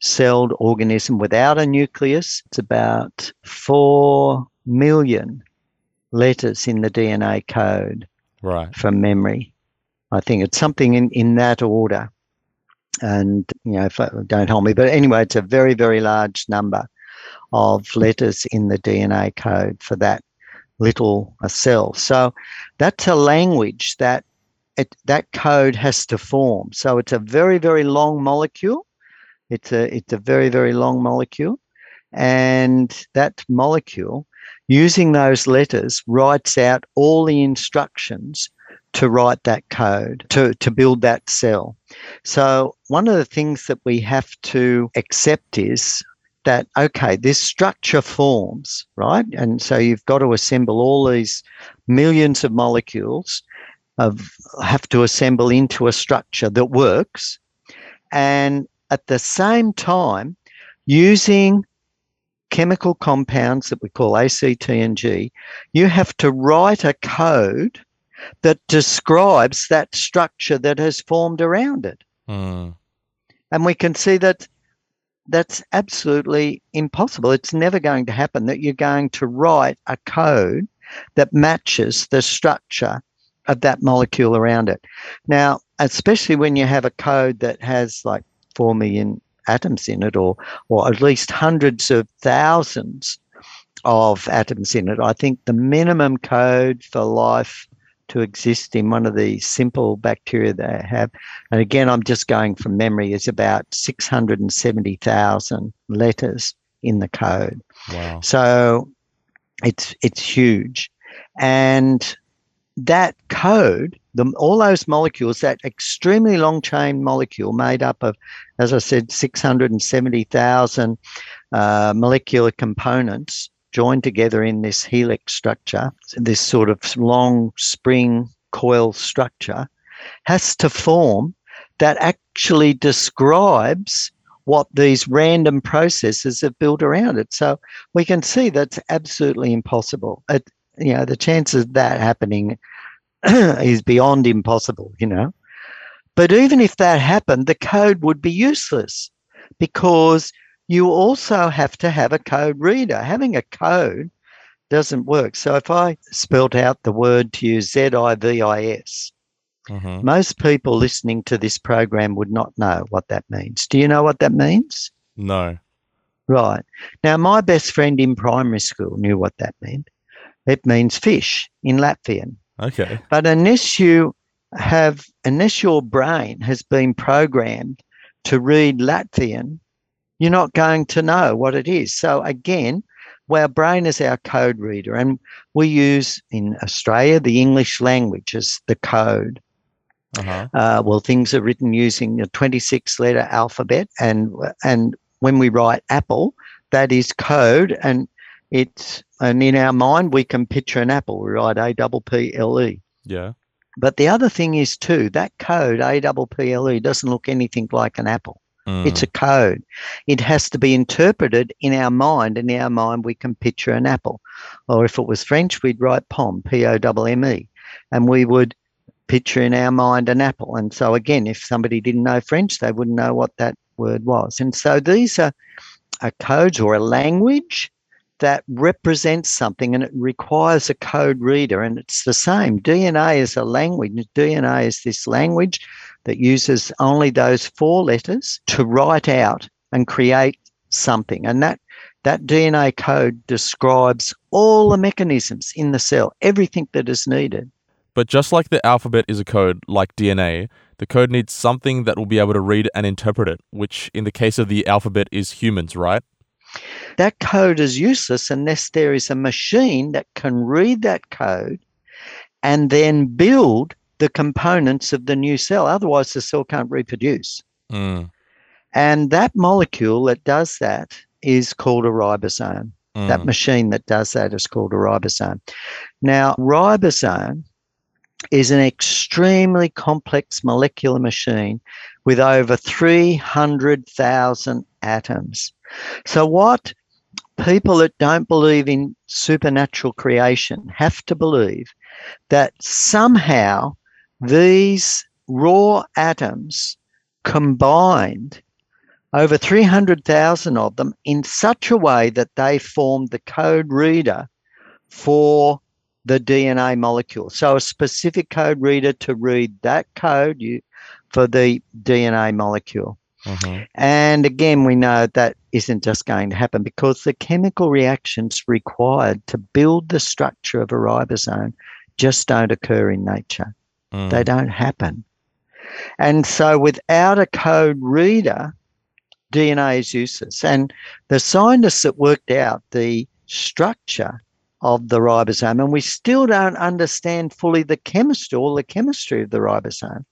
[0.00, 5.42] celled organism without a nucleus, it's about four million
[6.10, 8.08] letters in the DNA code.
[8.42, 8.74] Right.
[8.74, 9.52] From memory.
[10.12, 12.10] I think it's something in, in that order.
[13.02, 16.88] And you know, if, don't hold me, but anyway, it's a very, very large number
[17.52, 20.24] of letters in the DNA code for that
[20.81, 21.95] little a cell.
[21.95, 22.35] So
[22.79, 24.25] that's a language that
[24.77, 26.71] it, that code has to form.
[26.73, 28.87] So it's a very, very long molecule.
[29.51, 31.59] It's a it's a very, very long molecule.
[32.12, 34.27] And that molecule,
[34.69, 38.51] using those letters, writes out all the instructions
[38.93, 41.77] to write that code, to, to build that cell.
[42.25, 46.03] So one of the things that we have to accept is
[46.44, 49.26] that okay this structure forms right?
[49.37, 51.42] And so you've got to assemble all these
[51.87, 53.42] millions of molecules
[53.98, 54.31] of
[54.62, 57.38] have to assemble into a structure that works.
[58.12, 60.37] And at the same time
[60.87, 61.64] using
[62.50, 65.31] chemical compounds that we call ACT and G
[65.72, 67.79] you have to write a code
[68.42, 72.03] that describes that structure that has formed around it.
[72.29, 72.74] Mm.
[73.50, 74.46] and we can see that
[75.31, 77.31] that's absolutely impossible.
[77.31, 80.69] It's never going to happen that you're going to write a code
[81.14, 83.01] that matches the structure
[83.47, 84.85] of that molecule around it.
[85.27, 90.16] Now, especially when you have a code that has like 4 million atoms in it
[90.16, 90.37] or
[90.69, 93.19] or at least hundreds of thousands
[93.85, 94.99] of atoms in it.
[95.01, 97.66] I think the minimum code for life
[98.11, 101.11] to exist in one of the simple bacteria they have.
[101.51, 107.62] And again, I'm just going from memory, is about 670,000 letters in the code.
[107.92, 108.20] Wow.
[108.20, 108.90] So
[109.64, 110.90] it's it's huge.
[111.38, 112.16] And
[112.77, 118.16] that code, the, all those molecules, that extremely long chain molecule made up of,
[118.59, 120.99] as I said, 670,000
[121.53, 128.92] uh, molecular components joined together in this helix structure, this sort of long spring coil
[128.92, 129.68] structure,
[130.24, 131.35] has to form
[131.78, 134.11] that actually describes
[134.44, 137.33] what these random processes have built around it.
[137.33, 137.61] So
[137.94, 140.22] we can see that's absolutely impossible.
[140.28, 142.59] It, you know, the chances of that happening
[143.24, 145.33] is beyond impossible, you know.
[146.16, 149.11] But even if that happened, the code would be useless
[149.59, 150.33] because
[150.70, 153.02] you also have to have a code reader.
[153.02, 154.09] Having a code
[154.68, 155.35] doesn't work.
[155.35, 159.11] So if I spelt out the word to you Z I V I S,
[159.68, 160.04] Mhm.
[160.04, 163.66] most people listening to this program would not know what that means.
[163.66, 164.92] Do you know what that means?
[165.16, 165.59] No.
[166.28, 166.64] Right.
[167.02, 169.88] Now, my best friend in primary school knew what that meant.
[170.46, 172.37] It means fish in Latvian.
[172.61, 173.00] Okay.
[173.11, 174.14] But unless you
[174.54, 177.80] have, unless your brain has been programmed
[178.24, 179.59] to read Latvian,
[180.20, 181.92] you're not going to know what it is.
[181.92, 182.85] So again,
[183.33, 185.18] our brain is our code reader, and
[185.54, 189.40] we use in Australia the English language as the code.
[190.18, 190.48] Uh-huh.
[190.52, 194.33] Uh, well, things are written using the 26 letter alphabet, and
[194.64, 196.35] and when we write apple,
[196.70, 198.09] that is code, and
[198.50, 201.20] it's and in our mind we can picture an apple.
[201.20, 202.80] We write A double P L E.
[203.04, 203.33] Yeah.
[203.76, 207.28] But the other thing is too that code A double P L E doesn't look
[207.28, 208.40] anything like an apple.
[208.66, 209.03] It's Mm.
[209.03, 209.62] a code.
[210.07, 213.87] It has to be interpreted in our mind, in our mind we can picture an
[213.87, 214.20] apple.
[214.68, 217.49] Or if it was French, we'd write pomme, P O M M E,
[217.90, 218.55] and we would
[219.07, 220.57] picture in our mind an apple.
[220.57, 224.38] And so again, if somebody didn't know French, they wouldn't know what that word was.
[224.38, 225.33] And so these are,
[226.01, 227.73] are codes or a language
[228.20, 231.62] that represents something and it requires a code reader.
[231.62, 232.61] And it's the same.
[232.61, 234.07] DNA is a language.
[234.14, 235.66] DNA is this language
[236.04, 240.38] that uses only those four letters to write out and create
[240.70, 241.26] something.
[241.26, 241.60] And that
[242.02, 247.50] that DNA code describes all the mechanisms in the cell, everything that is needed.
[247.94, 251.98] But just like the alphabet is a code, like DNA, the code needs something that
[251.98, 255.08] will be able to read and interpret it, which in the case of the alphabet
[255.12, 256.02] is humans, right?
[256.96, 261.60] That code is useless unless there is a machine that can read that code
[262.42, 265.66] and then build the components of the new cell.
[265.66, 267.40] Otherwise, the cell can't reproduce.
[267.72, 268.10] Mm.
[268.72, 272.72] And that molecule that does that is called a ribosome.
[272.94, 273.26] That Mm.
[273.26, 275.40] machine that does that is called a ribosome.
[276.02, 277.44] Now, ribosome
[278.30, 281.60] is an extremely complex molecular machine
[282.04, 285.52] with over 300,000 atoms.
[286.04, 286.74] So, what
[287.44, 291.72] people that don't believe in supernatural creation have to believe
[292.28, 293.76] that somehow
[294.20, 296.76] these raw atoms
[297.24, 298.42] combined
[299.12, 304.28] over 300,000 of them in such a way that they formed the code reader
[304.88, 305.61] for
[306.04, 307.30] the DNA molecule.
[307.30, 310.61] So a specific code reader to read that code you,
[311.11, 312.98] for the DNA molecule.
[313.26, 313.66] Mhm.
[313.74, 319.26] And again, we know that isn't just going to happen because the chemical reactions required
[319.26, 321.52] to build the structure of a ribosome
[321.96, 323.54] just don't occur in nature.
[323.92, 324.11] Mm.
[324.11, 325.05] They don't happen.
[325.98, 328.55] And so without a code reader,
[329.33, 330.44] DNA is useless.
[330.44, 330.72] And
[331.09, 334.20] the scientists that worked out the structure
[334.62, 339.31] of the ribosome, and we still don't understand fully the chemistry or the chemistry of
[339.31, 340.05] the ribosome.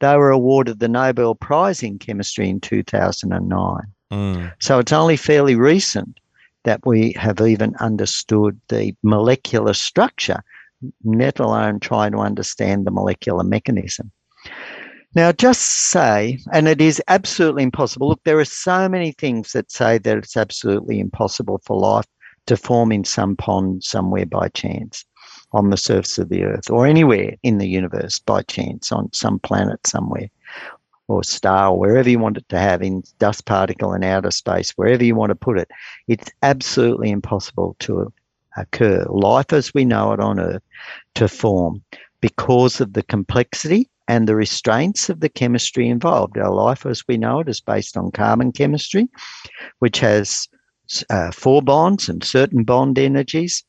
[0.00, 3.80] They were awarded the Nobel Prize in Chemistry in 2009.
[4.12, 4.52] Mm.
[4.60, 6.20] So it's only fairly recent
[6.62, 10.42] that we have even understood the molecular structure,
[11.04, 14.10] let alone try to understand the molecular mechanism.
[15.14, 18.08] Now, just say, and it is absolutely impossible.
[18.08, 22.06] Look, there are so many things that say that it's absolutely impossible for life
[22.46, 25.04] to form in some pond somewhere by chance
[25.52, 29.38] on the surface of the earth or anywhere in the universe by chance on some
[29.38, 30.28] planet somewhere
[31.08, 34.72] or star or wherever you want it to have in dust particle in outer space,
[34.72, 35.70] wherever you want to put it.
[36.08, 38.12] It's absolutely impossible to
[38.56, 39.04] occur.
[39.08, 40.62] Life as we know it on earth
[41.14, 41.82] to form
[42.20, 46.38] because of the complexity and the restraints of the chemistry involved.
[46.38, 49.08] Our life as we know it is based on carbon chemistry,
[49.80, 50.48] which has
[51.10, 53.64] uh, four bonds and certain bond energies.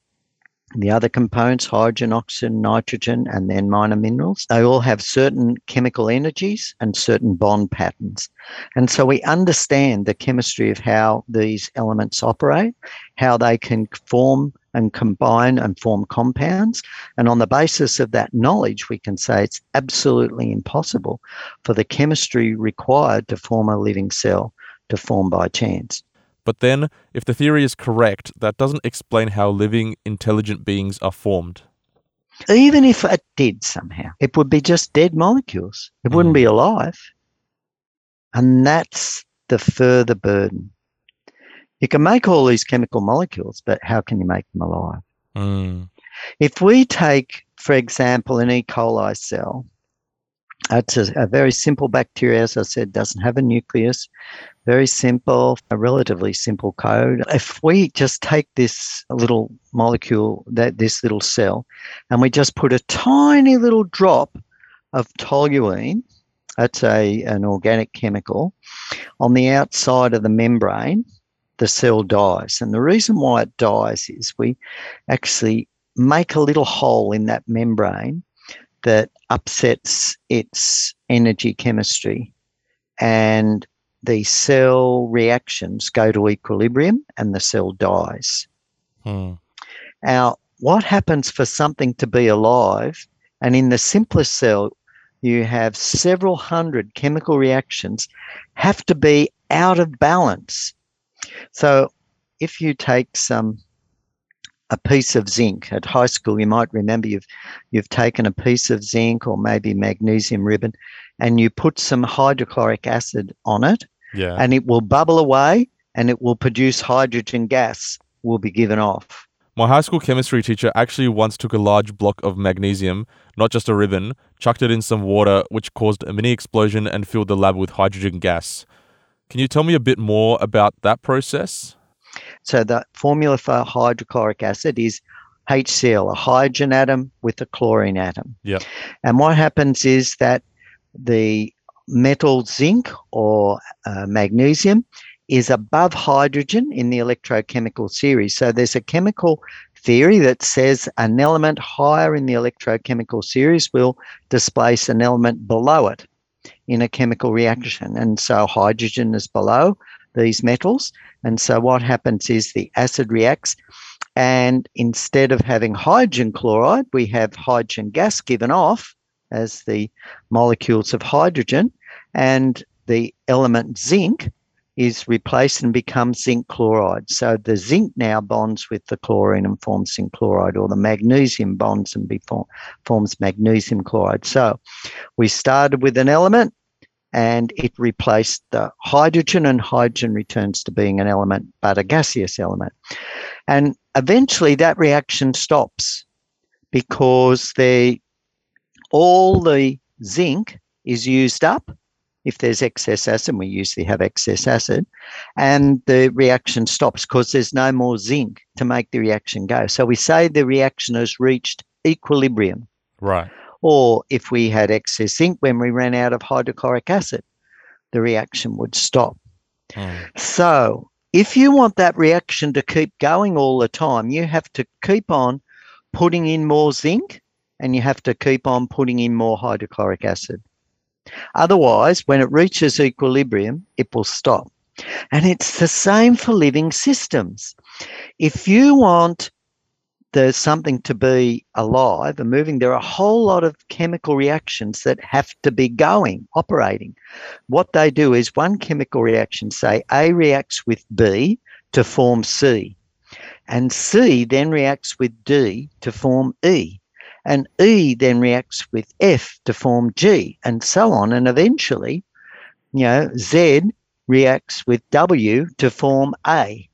[0.73, 5.55] And the other components, hydrogen, oxygen, nitrogen, and then minor minerals, they all have certain
[5.67, 8.29] chemical energies and certain bond patterns.
[8.75, 12.75] And so we understand the chemistry of how these elements operate,
[13.15, 16.83] how they can form and combine and form compounds.
[17.17, 21.19] And on the basis of that knowledge, we can say it's absolutely impossible
[21.63, 24.53] for the chemistry required to form a living cell
[24.89, 26.03] to form by chance.
[26.45, 31.11] But then, if the theory is correct, that doesn't explain how living, intelligent beings are
[31.11, 31.63] formed.
[32.47, 35.91] Even if it did somehow, it would be just dead molecules.
[36.05, 36.41] It wouldn't mm.
[36.41, 36.97] be alive.
[38.33, 40.69] And that's the further burden.
[41.79, 45.01] You can make all these chemical molecules, but how can you make them alive?
[45.35, 45.89] Mm.
[46.39, 48.63] If we take, for example, an E.
[48.63, 49.65] coli cell,
[50.71, 54.09] it's a, a, very simple bacteria, as I said, doesn't have a nucleus,
[54.65, 57.23] very simple, a relatively simple code.
[57.33, 61.65] If we just take this little molecule, that this little cell,
[62.09, 64.37] and we just put a tiny little drop
[64.93, 66.01] of toluene,
[66.57, 68.53] that's a, an organic chemical,
[69.19, 71.05] on the outside of the membrane,
[71.57, 72.59] the cell dies.
[72.61, 74.55] And the reason why it dies is we
[75.09, 78.23] actually make a little hole in that membrane
[78.83, 82.33] that upsets its energy chemistry
[82.99, 83.65] and
[84.03, 88.47] the cell reactions go to equilibrium and the cell dies.
[89.03, 89.33] Hmm.
[90.03, 93.07] Now, what happens for something to be alive?
[93.41, 94.71] And in the simplest cell,
[95.21, 98.07] you have several hundred chemical reactions
[98.53, 100.73] have to be out of balance.
[101.51, 101.89] So
[102.39, 103.57] if you take some
[104.69, 107.25] a piece of zinc at high school, you might remember you've
[107.71, 110.73] you've taken a piece of zinc or maybe magnesium ribbon,
[111.19, 114.35] and you put some hydrochloric acid on it, Yeah.
[114.37, 119.25] and it will bubble away and it will produce hydrogen gas will be given off.
[119.55, 123.07] My high school chemistry teacher actually once took a large block of magnesium,
[123.37, 127.07] not just a ribbon, chucked it in some water, which caused a mini explosion and
[127.07, 128.67] filled the lab with hydrogen gas.
[129.29, 131.75] Can you tell me a bit more about that process?
[132.43, 135.01] So the formula for hydrochloric acid is
[135.49, 138.35] HCl, a hydrogen atom with a chlorine atom.
[138.43, 138.59] Yeah.
[139.03, 140.43] And what happens is that
[140.93, 141.53] the
[141.87, 144.85] metal zinc or uh, magnesium
[145.27, 148.35] is above hydrogen in the electrochemical series.
[148.35, 149.41] So there's a chemical
[149.75, 153.97] theory that says an element higher in the electrochemical series will
[154.29, 156.05] displace an element below it
[156.67, 157.97] in a chemical reaction.
[157.97, 159.77] And so hydrogen is below
[160.15, 160.91] these metals.
[161.23, 163.55] And so what happens is the acid reacts,
[164.15, 168.95] and instead of having hydrogen chloride, we have hydrogen gas given off
[169.31, 169.91] as the
[170.29, 171.71] molecules of hydrogen,
[172.13, 174.31] and the element zinc
[174.77, 177.09] is replaced and becomes zinc chloride.
[177.09, 181.55] So the zinc now bonds with the chlorine and forms zinc chloride, or the magnesium
[181.55, 182.45] bonds and before,
[182.85, 184.23] forms magnesium chloride.
[184.23, 184.59] So
[185.17, 186.53] we started with an element
[187.11, 192.37] and it replaced the hydrogen, and hydrogen returns to being an element, but a gaseous
[192.37, 192.73] element.
[193.47, 196.05] And eventually that reaction stops
[196.71, 197.99] because the
[198.91, 201.71] all the zinc is used up.
[202.27, 204.85] If there's excess acid, we usually have excess acid,
[205.37, 209.65] and the reaction stops because there's no more zinc to make the reaction go.
[209.67, 212.67] So we say the reaction has reached equilibrium.
[212.99, 213.31] Right.
[213.61, 217.23] Or if we had excess zinc when we ran out of hydrochloric acid,
[217.93, 219.17] the reaction would stop.
[219.71, 220.09] Mm.
[220.17, 224.65] So, if you want that reaction to keep going all the time, you have to
[224.83, 225.41] keep on
[225.93, 227.21] putting in more zinc
[227.59, 230.43] and you have to keep on putting in more hydrochloric acid.
[231.35, 234.51] Otherwise, when it reaches equilibrium, it will stop.
[235.11, 237.55] And it's the same for living systems.
[238.19, 239.31] If you want
[240.13, 244.83] there's something to be alive and moving, there are a whole lot of chemical reactions
[244.83, 246.95] that have to be going, operating.
[247.47, 251.39] What they do is one chemical reaction, say A reacts with B
[251.73, 252.75] to form C,
[253.47, 256.79] and C then reacts with D to form E,
[257.27, 261.13] and E then reacts with F to form G, and so on.
[261.13, 262.03] And eventually,
[262.73, 263.61] you know, Z
[264.07, 266.67] reacts with W to form A,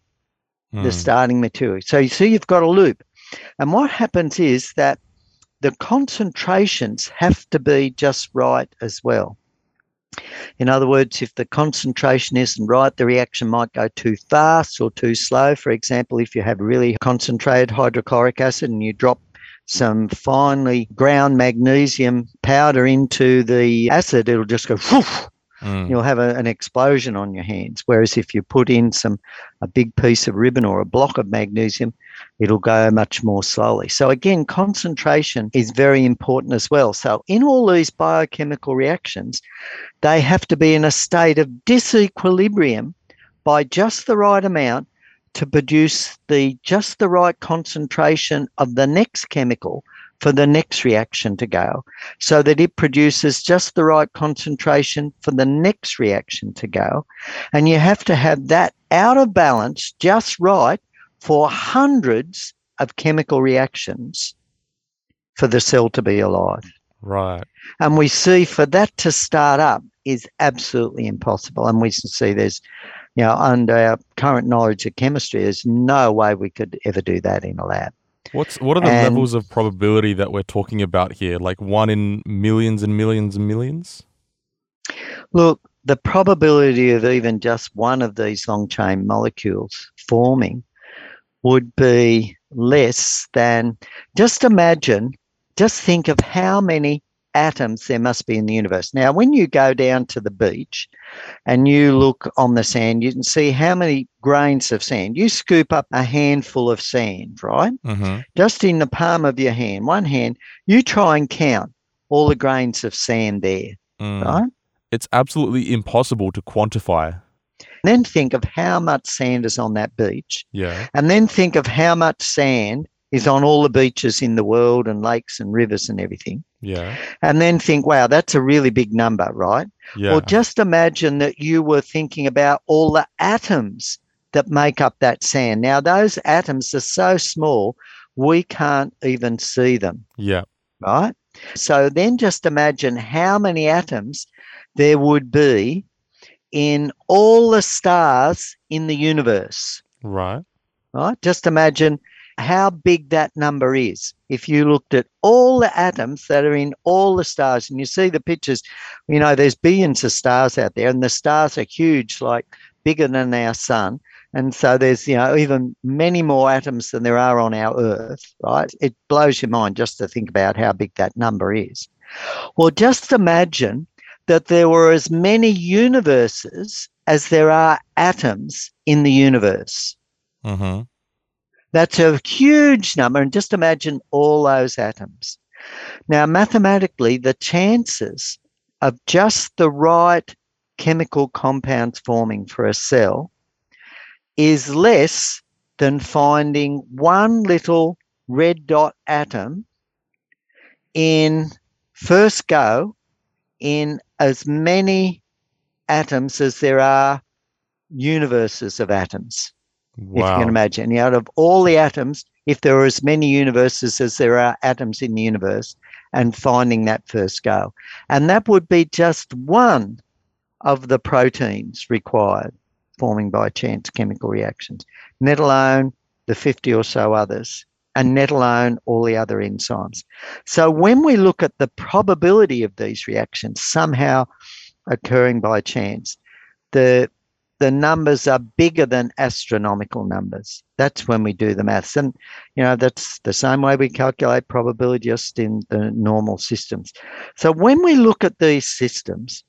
[0.72, 0.94] the Mm.
[0.94, 1.82] starting material.
[1.82, 3.04] So you see, you've got a loop.
[3.58, 5.00] And what happens is that
[5.62, 9.38] the concentrations have to be just right as well.
[10.60, 14.92] In other words, if the concentration isn't right, the reaction might go too fast or
[14.92, 15.56] too slow.
[15.56, 19.20] For example, if you have really concentrated hydrochloric acid and you drop
[19.66, 25.28] some finely ground magnesium powder into the acid, it'll just go whoosh,
[25.64, 25.90] Mm.
[25.90, 27.84] you'll have a, an explosion on your hands.
[27.86, 29.18] Whereas if you put in some
[29.62, 31.94] a big piece of ribbon or a block of magnesium,
[32.40, 33.88] it'll go much more slowly.
[33.88, 36.92] So again, concentration is very important as well.
[36.92, 39.42] So in all these biochemical reactions,
[40.02, 42.94] they have to be in a state of disequilibrium
[43.46, 44.88] by just the right amount
[45.34, 49.84] to produce the just the right concentration of the next chemical
[50.20, 51.84] for the next reaction to go
[52.20, 57.06] so that it produces just the right concentration for the next reaction to go.
[57.52, 60.80] And you have to have that out of balance just right
[61.20, 64.34] for hundreds of chemical reactions
[65.36, 66.64] for the cell to be alive.
[67.02, 67.44] Right.
[67.82, 71.68] And we see for that to start up is absolutely impossible.
[71.68, 72.62] And we see there's,
[73.16, 77.22] you know, under our current knowledge of chemistry, there's no way we could ever do
[77.22, 77.94] that in a lab.
[78.32, 81.38] What's what are the And- levels of probability that we're talking about here?
[81.38, 84.04] Like one in millions and millions and millions?
[85.34, 90.64] Look, the probability of even just one of these long chain molecules forming
[91.44, 93.78] would be less than
[94.16, 95.12] just imagine,
[95.58, 97.04] just think of how many
[97.36, 98.94] atoms there must be in the universe.
[98.94, 100.88] Now, when you go down to the beach
[101.46, 105.18] and you look on the sand, you can see how many grains of sand.
[105.18, 107.74] You scoop up a handful of sand, right?
[107.84, 108.22] Mm-hmm.
[108.36, 111.72] Just in the palm of your hand, one hand, you try and count
[112.10, 114.24] all the grains of sand there, Mm.
[114.26, 114.50] right?
[114.92, 117.20] It's absolutely impossible to quantify.
[117.84, 120.88] Then think of how much sand is on that beach, Yeah.
[120.94, 124.88] and then think of how much sand is on all the beaches in the world
[124.88, 126.44] and lakes and rivers and everything.
[126.64, 126.96] Yeah.
[127.22, 129.68] And then think, wow, that's a really big number, right?
[129.98, 130.16] Yeah.
[130.16, 134.00] Or just imagine that you were thinking about all the atoms
[134.32, 135.62] that make up that sand.
[135.62, 137.76] Now, those atoms are so small,
[138.16, 140.44] we can't even see them, yeah.
[140.80, 141.14] right?
[141.56, 144.26] So then just imagine how many atoms
[144.76, 145.84] there would be
[146.52, 150.44] in all the stars in the universe Right.
[150.94, 151.20] right?
[151.22, 152.00] Just imagine
[152.38, 154.14] how big that number is.
[154.30, 157.86] If you looked at all the atoms that are in all the stars, and you
[157.86, 158.62] see the pictures,
[159.08, 162.46] you know, there's billions of stars out there, and the stars are huge, like
[162.84, 164.00] bigger than our sun.
[164.34, 168.34] And so there's, you know, even many more atoms than there are on our Earth,
[168.42, 168.72] right?
[168.82, 171.88] It blows your mind just to think about how big that number is.
[172.58, 173.88] Well, just imagine
[174.28, 179.96] that there were as many universes as there are atoms in the universe.
[180.46, 180.82] Mm-hmm.
[181.74, 183.22] That's a huge number.
[183.22, 185.38] And just imagine all those atoms.
[186.08, 188.40] Now, mathematically, the chances
[188.82, 190.34] of just the right
[190.78, 193.32] chemical compounds forming for a cell
[194.38, 195.42] is less
[195.78, 197.98] than finding one little
[198.28, 199.66] red dot atom
[200.94, 201.50] in
[201.94, 202.96] first go
[203.60, 205.22] in as many
[205.90, 207.22] atoms as there are
[207.90, 209.54] universes of atoms
[209.98, 210.96] if you can imagine.
[210.98, 215.02] Out of all the atoms, if there are as many universes as there are atoms
[215.02, 215.76] in the universe,
[216.14, 217.74] and finding that first go.
[218.10, 220.00] And that would be just one
[220.62, 222.54] of the proteins required
[223.00, 224.86] forming by chance chemical reactions,
[225.20, 225.92] let alone
[226.28, 227.66] the 50 or so others,
[227.96, 230.04] and let alone all the other enzymes.
[230.46, 234.26] So when we look at the probability of these reactions somehow
[234.90, 236.18] occurring by chance,
[236.72, 237.10] the
[237.64, 240.62] the numbers are bigger than astronomical numbers.
[240.78, 241.96] That's when we do the maths.
[241.96, 242.14] And,
[242.58, 246.92] you know, that's the same way we calculate probability just in the normal systems.
[247.38, 249.46] So when we look at these systems,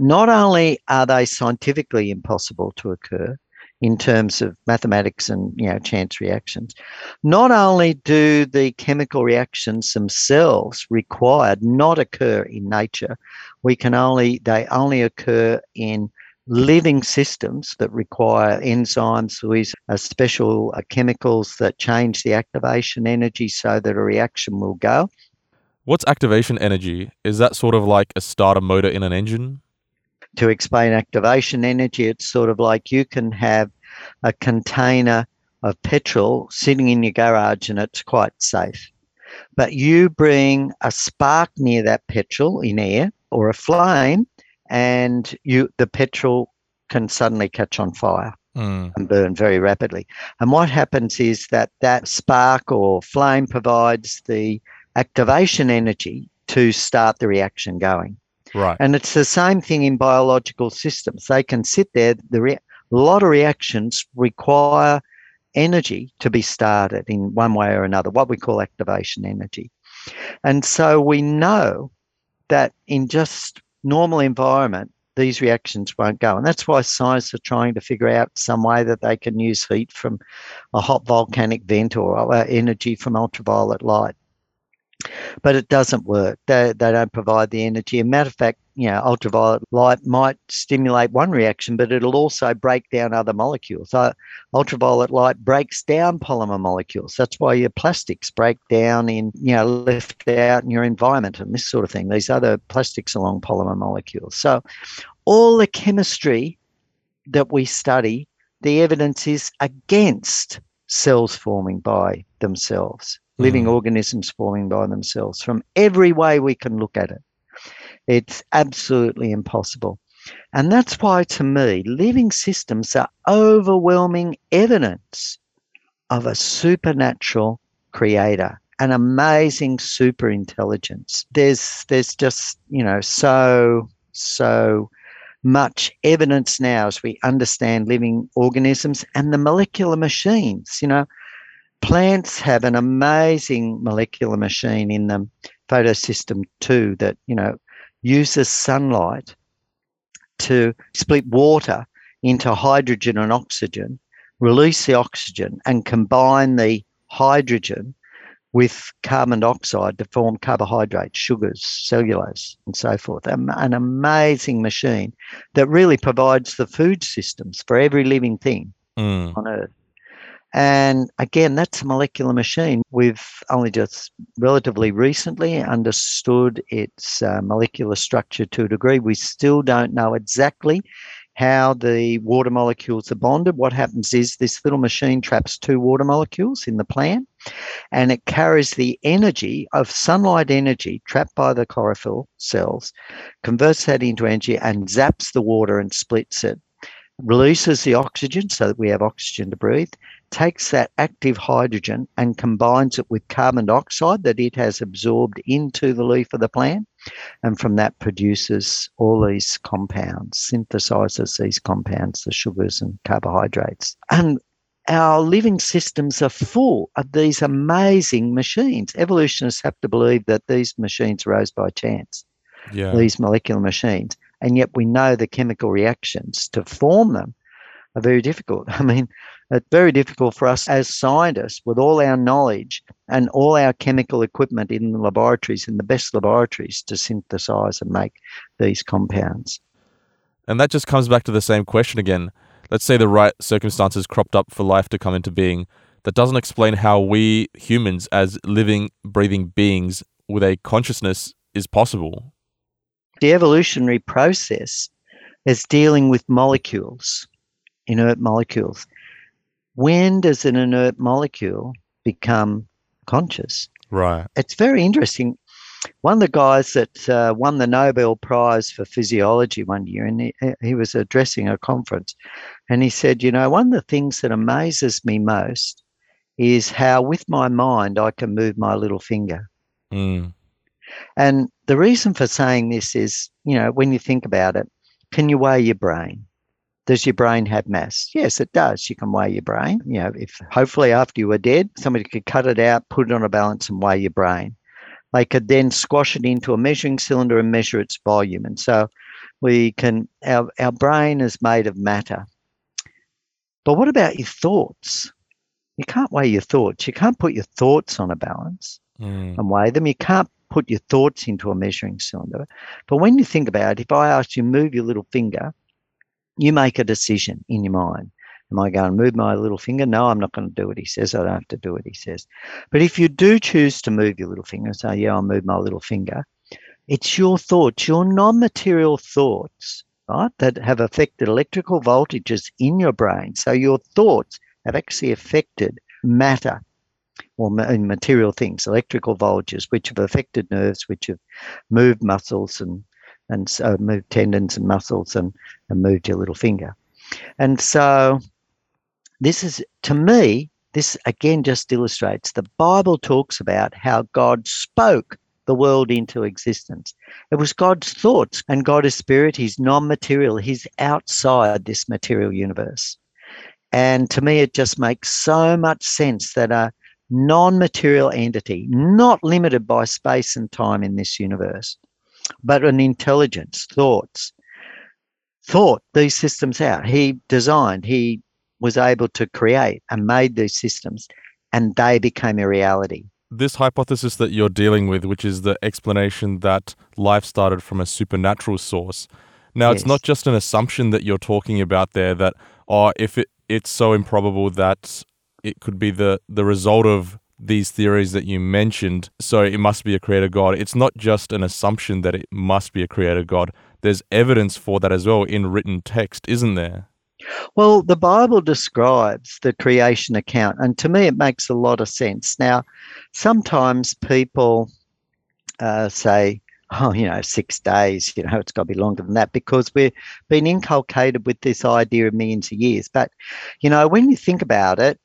[0.00, 3.38] not only are they scientifically impossible to occur
[3.80, 6.74] in terms of mathematics and, you know, chance reactions,
[7.22, 13.16] not only do the chemical reactions themselves required not occur in nature,
[13.62, 16.10] we can only, they only occur in
[16.50, 23.78] living systems that require enzymes with special uh, chemicals that change the activation energy so
[23.78, 25.08] that a reaction will go.
[25.84, 27.08] What's activation energy?
[27.22, 29.60] Is that sort of like a starter motor in an engine?
[30.36, 33.70] To explain activation energy, it's sort of like you can have
[34.24, 35.28] a container
[35.62, 38.90] of petrol sitting in your garage and it's quite safe.
[39.54, 44.26] But you bring a spark near that petrol in air or a flame
[44.70, 46.52] and you the petrol
[46.88, 48.34] can suddenly catch on fire.
[48.56, 48.90] Mm.
[48.96, 50.08] and burn very rapidly.
[50.40, 54.60] And what happens is that that spark or flame provides the
[54.96, 58.16] activation energy to start the reaction going.
[58.52, 58.76] Right.
[58.80, 61.26] And it's the same thing in biological systems.
[61.26, 62.58] They can sit there, the rea-
[62.92, 65.00] a lot of reactions require
[65.54, 69.70] energy to be started in one way or another, what we call activation energy.
[70.42, 71.92] And so we know
[72.48, 76.36] that in just normal environment, these reactions won't go.
[76.36, 79.66] And that's why scientists are trying to figure out some way that they can use
[79.66, 80.18] heat from
[80.72, 84.14] a hot volcanic vent or energy from ultraviolet light
[85.42, 86.38] but it doesn't work.
[86.46, 88.00] They, they don't provide the energy.
[88.00, 92.54] A matter of fact, you know, ultraviolet light might stimulate one reaction, but it'll also
[92.54, 93.90] break down other molecules.
[93.90, 94.14] So
[94.54, 97.14] ultraviolet light breaks down polymer molecules.
[97.14, 101.52] That's why your plastics break down in, you know, left out in your environment and
[101.52, 102.08] this sort of thing.
[102.08, 104.34] These other plastics along polymer molecules.
[104.34, 104.64] So
[105.26, 106.56] all the chemistry
[107.26, 108.26] that we study,
[108.62, 113.72] the evidence is against cells forming by themselves living mm.
[113.72, 117.22] organisms forming by themselves from every way we can look at it.
[118.10, 120.00] It's absolutely impossible.
[120.52, 125.38] And that's why, to me, living systems are overwhelming evidence
[126.10, 127.60] of a supernatural
[127.92, 131.24] creator, an amazing super intelligence.
[131.30, 134.90] There's, there's just, you know, so, so
[135.44, 140.80] much evidence now as we understand living organisms and the molecular machines.
[140.82, 141.06] You know,
[141.80, 145.30] plants have an amazing molecular machine in them,
[145.68, 147.56] photosystem two, that you know
[148.02, 149.34] uses sunlight
[150.38, 151.86] to split water
[152.22, 153.98] into hydrogen and oxygen,
[154.40, 157.94] release the oxygen, and combine the hydrogen
[158.52, 163.26] with carbon dioxide to form carbohydrates, sugars, cellulose, and so forth.
[163.26, 165.12] An amazing machine
[165.54, 169.36] that really provides the food systems for every living thing mm.
[169.36, 169.70] on Earth.
[170.52, 172.82] And again, that's a molecular machine.
[172.90, 178.98] We've only just relatively recently understood its uh, molecular structure to a degree.
[178.98, 180.82] We still don't know exactly
[181.34, 183.56] how the water molecules are bonded.
[183.56, 187.28] What happens is this little machine traps two water molecules in the plant
[187.92, 192.92] and it carries the energy of sunlight energy trapped by the chlorophyll cells,
[193.44, 196.60] converts that into energy and zaps the water and splits it
[197.24, 199.92] releases the oxygen so that we have oxygen to breathe,
[200.30, 205.92] takes that active hydrogen and combines it with carbon dioxide that it has absorbed into
[205.92, 206.86] the leaf of the plant.
[207.42, 213.96] And from that produces all these compounds, synthesizes these compounds, the sugars and carbohydrates.
[214.10, 214.38] And
[214.88, 218.92] our living systems are full of these amazing machines.
[218.96, 222.24] Evolutionists have to believe that these machines rose by chance,
[222.72, 222.94] yeah.
[222.94, 224.16] these molecular machines.
[224.40, 227.34] And yet we know the chemical reactions to form them
[227.94, 228.64] are very difficult.
[228.68, 229.08] I mean,
[229.50, 234.22] it's very difficult for us as scientists with all our knowledge and all our chemical
[234.22, 238.12] equipment in the laboratories, in the best laboratories, to synthesize and make
[238.58, 239.60] these compounds.
[240.46, 242.30] And that just comes back to the same question again.
[242.70, 245.66] Let's say the right circumstances cropped up for life to come into being.
[246.04, 252.32] That doesn't explain how we humans, as living, breathing beings with a consciousness, is possible.
[253.20, 254.88] The evolutionary process
[255.44, 257.26] is dealing with molecules,
[257.88, 258.86] inert molecules
[259.80, 261.72] when does an inert molecule
[262.04, 262.68] become
[263.06, 263.66] conscious?
[263.90, 264.26] Right.
[264.36, 265.38] It's very interesting.
[266.02, 270.20] One of the guys that uh, won the Nobel Prize for Physiology one year, and
[270.20, 272.14] he, he was addressing a conference,
[272.68, 275.82] and he said, You know, one of the things that amazes me most
[276.36, 279.48] is how, with my mind, I can move my little finger.
[279.90, 280.34] Mm.
[281.16, 284.70] And the reason for saying this is, you know, when you think about it,
[285.10, 286.26] can you weigh your brain?
[286.90, 288.10] Does your brain have mass?
[288.16, 288.90] Yes, it does.
[288.90, 289.80] You can weigh your brain.
[289.86, 293.14] You know, if hopefully after you are dead, somebody could cut it out, put it
[293.14, 294.56] on a balance, and weigh your brain.
[295.12, 298.44] They could then squash it into a measuring cylinder and measure its volume.
[298.44, 298.88] And so
[299.40, 302.26] we can, our, our brain is made of matter.
[303.64, 305.12] But what about your thoughts?
[305.76, 306.88] You can't weigh your thoughts.
[306.88, 309.38] You can't put your thoughts on a balance mm.
[309.38, 309.86] and weigh them.
[309.86, 312.48] You can't put your thoughts into a measuring cylinder.
[312.88, 315.54] But when you think about it, if I asked you move your little finger,
[316.42, 318.10] you make a decision in your mind.
[318.52, 319.86] Am I going to move my little finger?
[319.86, 321.14] No, I'm not going to do what he says.
[321.14, 322.26] I don't have to do what he says.
[322.70, 325.56] But if you do choose to move your little finger, say, yeah, I'll move my
[325.56, 326.26] little finger,
[326.88, 332.92] it's your thoughts, your non material thoughts, right, that have affected electrical voltages in your
[332.92, 333.36] brain.
[333.36, 336.60] So your thoughts have actually affected matter
[337.36, 341.18] or material things, electrical voltages, which have affected nerves, which have
[341.70, 342.82] moved muscles and
[343.30, 345.32] and so uh, move tendons and muscles and,
[345.68, 346.74] and moved your little finger.
[347.38, 348.20] And so
[349.20, 355.18] this is, to me, this again just illustrates the Bible talks about how God spoke
[355.46, 356.94] the world into existence.
[357.32, 359.36] It was God's thoughts, and God is spirit.
[359.36, 362.96] He's non material, He's outside this material universe.
[363.72, 366.72] And to me, it just makes so much sense that a
[367.10, 371.76] non material entity, not limited by space and time in this universe,
[372.42, 374.32] but an intelligence, thoughts,
[375.46, 376.86] thought these systems out.
[376.86, 378.20] He designed, he
[378.60, 381.08] was able to create and made these systems,
[381.52, 383.04] and they became a reality.
[383.30, 387.86] this hypothesis that you're dealing with, which is the explanation that life started from a
[387.86, 389.06] supernatural source.
[389.54, 392.34] Now, it's not just an assumption that you're talking about there that,
[392.68, 395.02] oh, if it, it's so improbable that
[395.42, 399.84] it could be the, the result of these theories that you mentioned, so it must
[399.84, 400.58] be a creator God.
[400.58, 403.52] It's not just an assumption that it must be a creator God.
[403.80, 406.88] There's evidence for that as well in written text, isn't there?
[407.54, 411.88] Well, the Bible describes the creation account, and to me, it makes a lot of
[411.88, 412.38] sense.
[412.38, 412.62] Now,
[413.12, 414.70] sometimes people
[415.58, 416.40] uh, say,
[416.72, 419.74] oh, you know, six days, you know, it's got to be longer than that because
[419.74, 419.92] we've
[420.28, 422.88] been inculcated with this idea of millions of years.
[422.88, 423.10] But,
[423.60, 424.98] you know, when you think about it,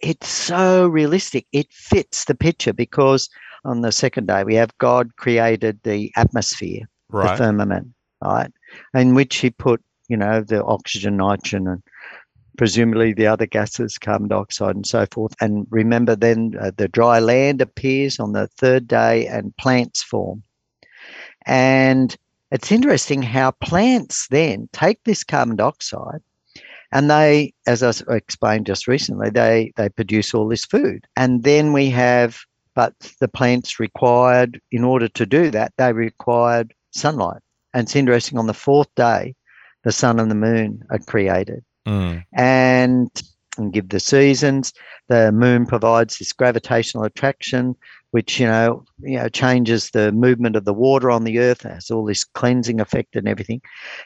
[0.00, 1.46] it's so realistic.
[1.52, 3.28] It fits the picture because
[3.64, 6.88] on the second day, we have God created the atmosphere
[7.32, 7.88] the firmament,
[8.22, 8.52] right?
[8.94, 11.82] In which he put, you know, the oxygen, nitrogen, and
[12.56, 15.34] presumably the other gases, carbon dioxide, and so forth.
[15.40, 20.42] And remember, then uh, the dry land appears on the third day, and plants form.
[21.46, 22.16] And
[22.50, 26.20] it's interesting how plants then take this carbon dioxide.
[26.92, 31.72] And they, as I explained just recently, they they produce all this food, and then
[31.72, 32.38] we have,
[32.74, 37.42] but the plants required in order to do that, they required sunlight.
[37.74, 39.34] And it's interesting, on the fourth day,
[39.84, 41.62] the sun and the moon are created.
[41.86, 42.24] Mm.
[42.32, 43.10] And,
[43.56, 44.72] and give the seasons,
[45.08, 47.76] the moon provides this gravitational attraction,
[48.10, 51.90] which, you know, you know, changes the movement of the water on the earth, has
[51.90, 53.60] all this cleansing effect and everything.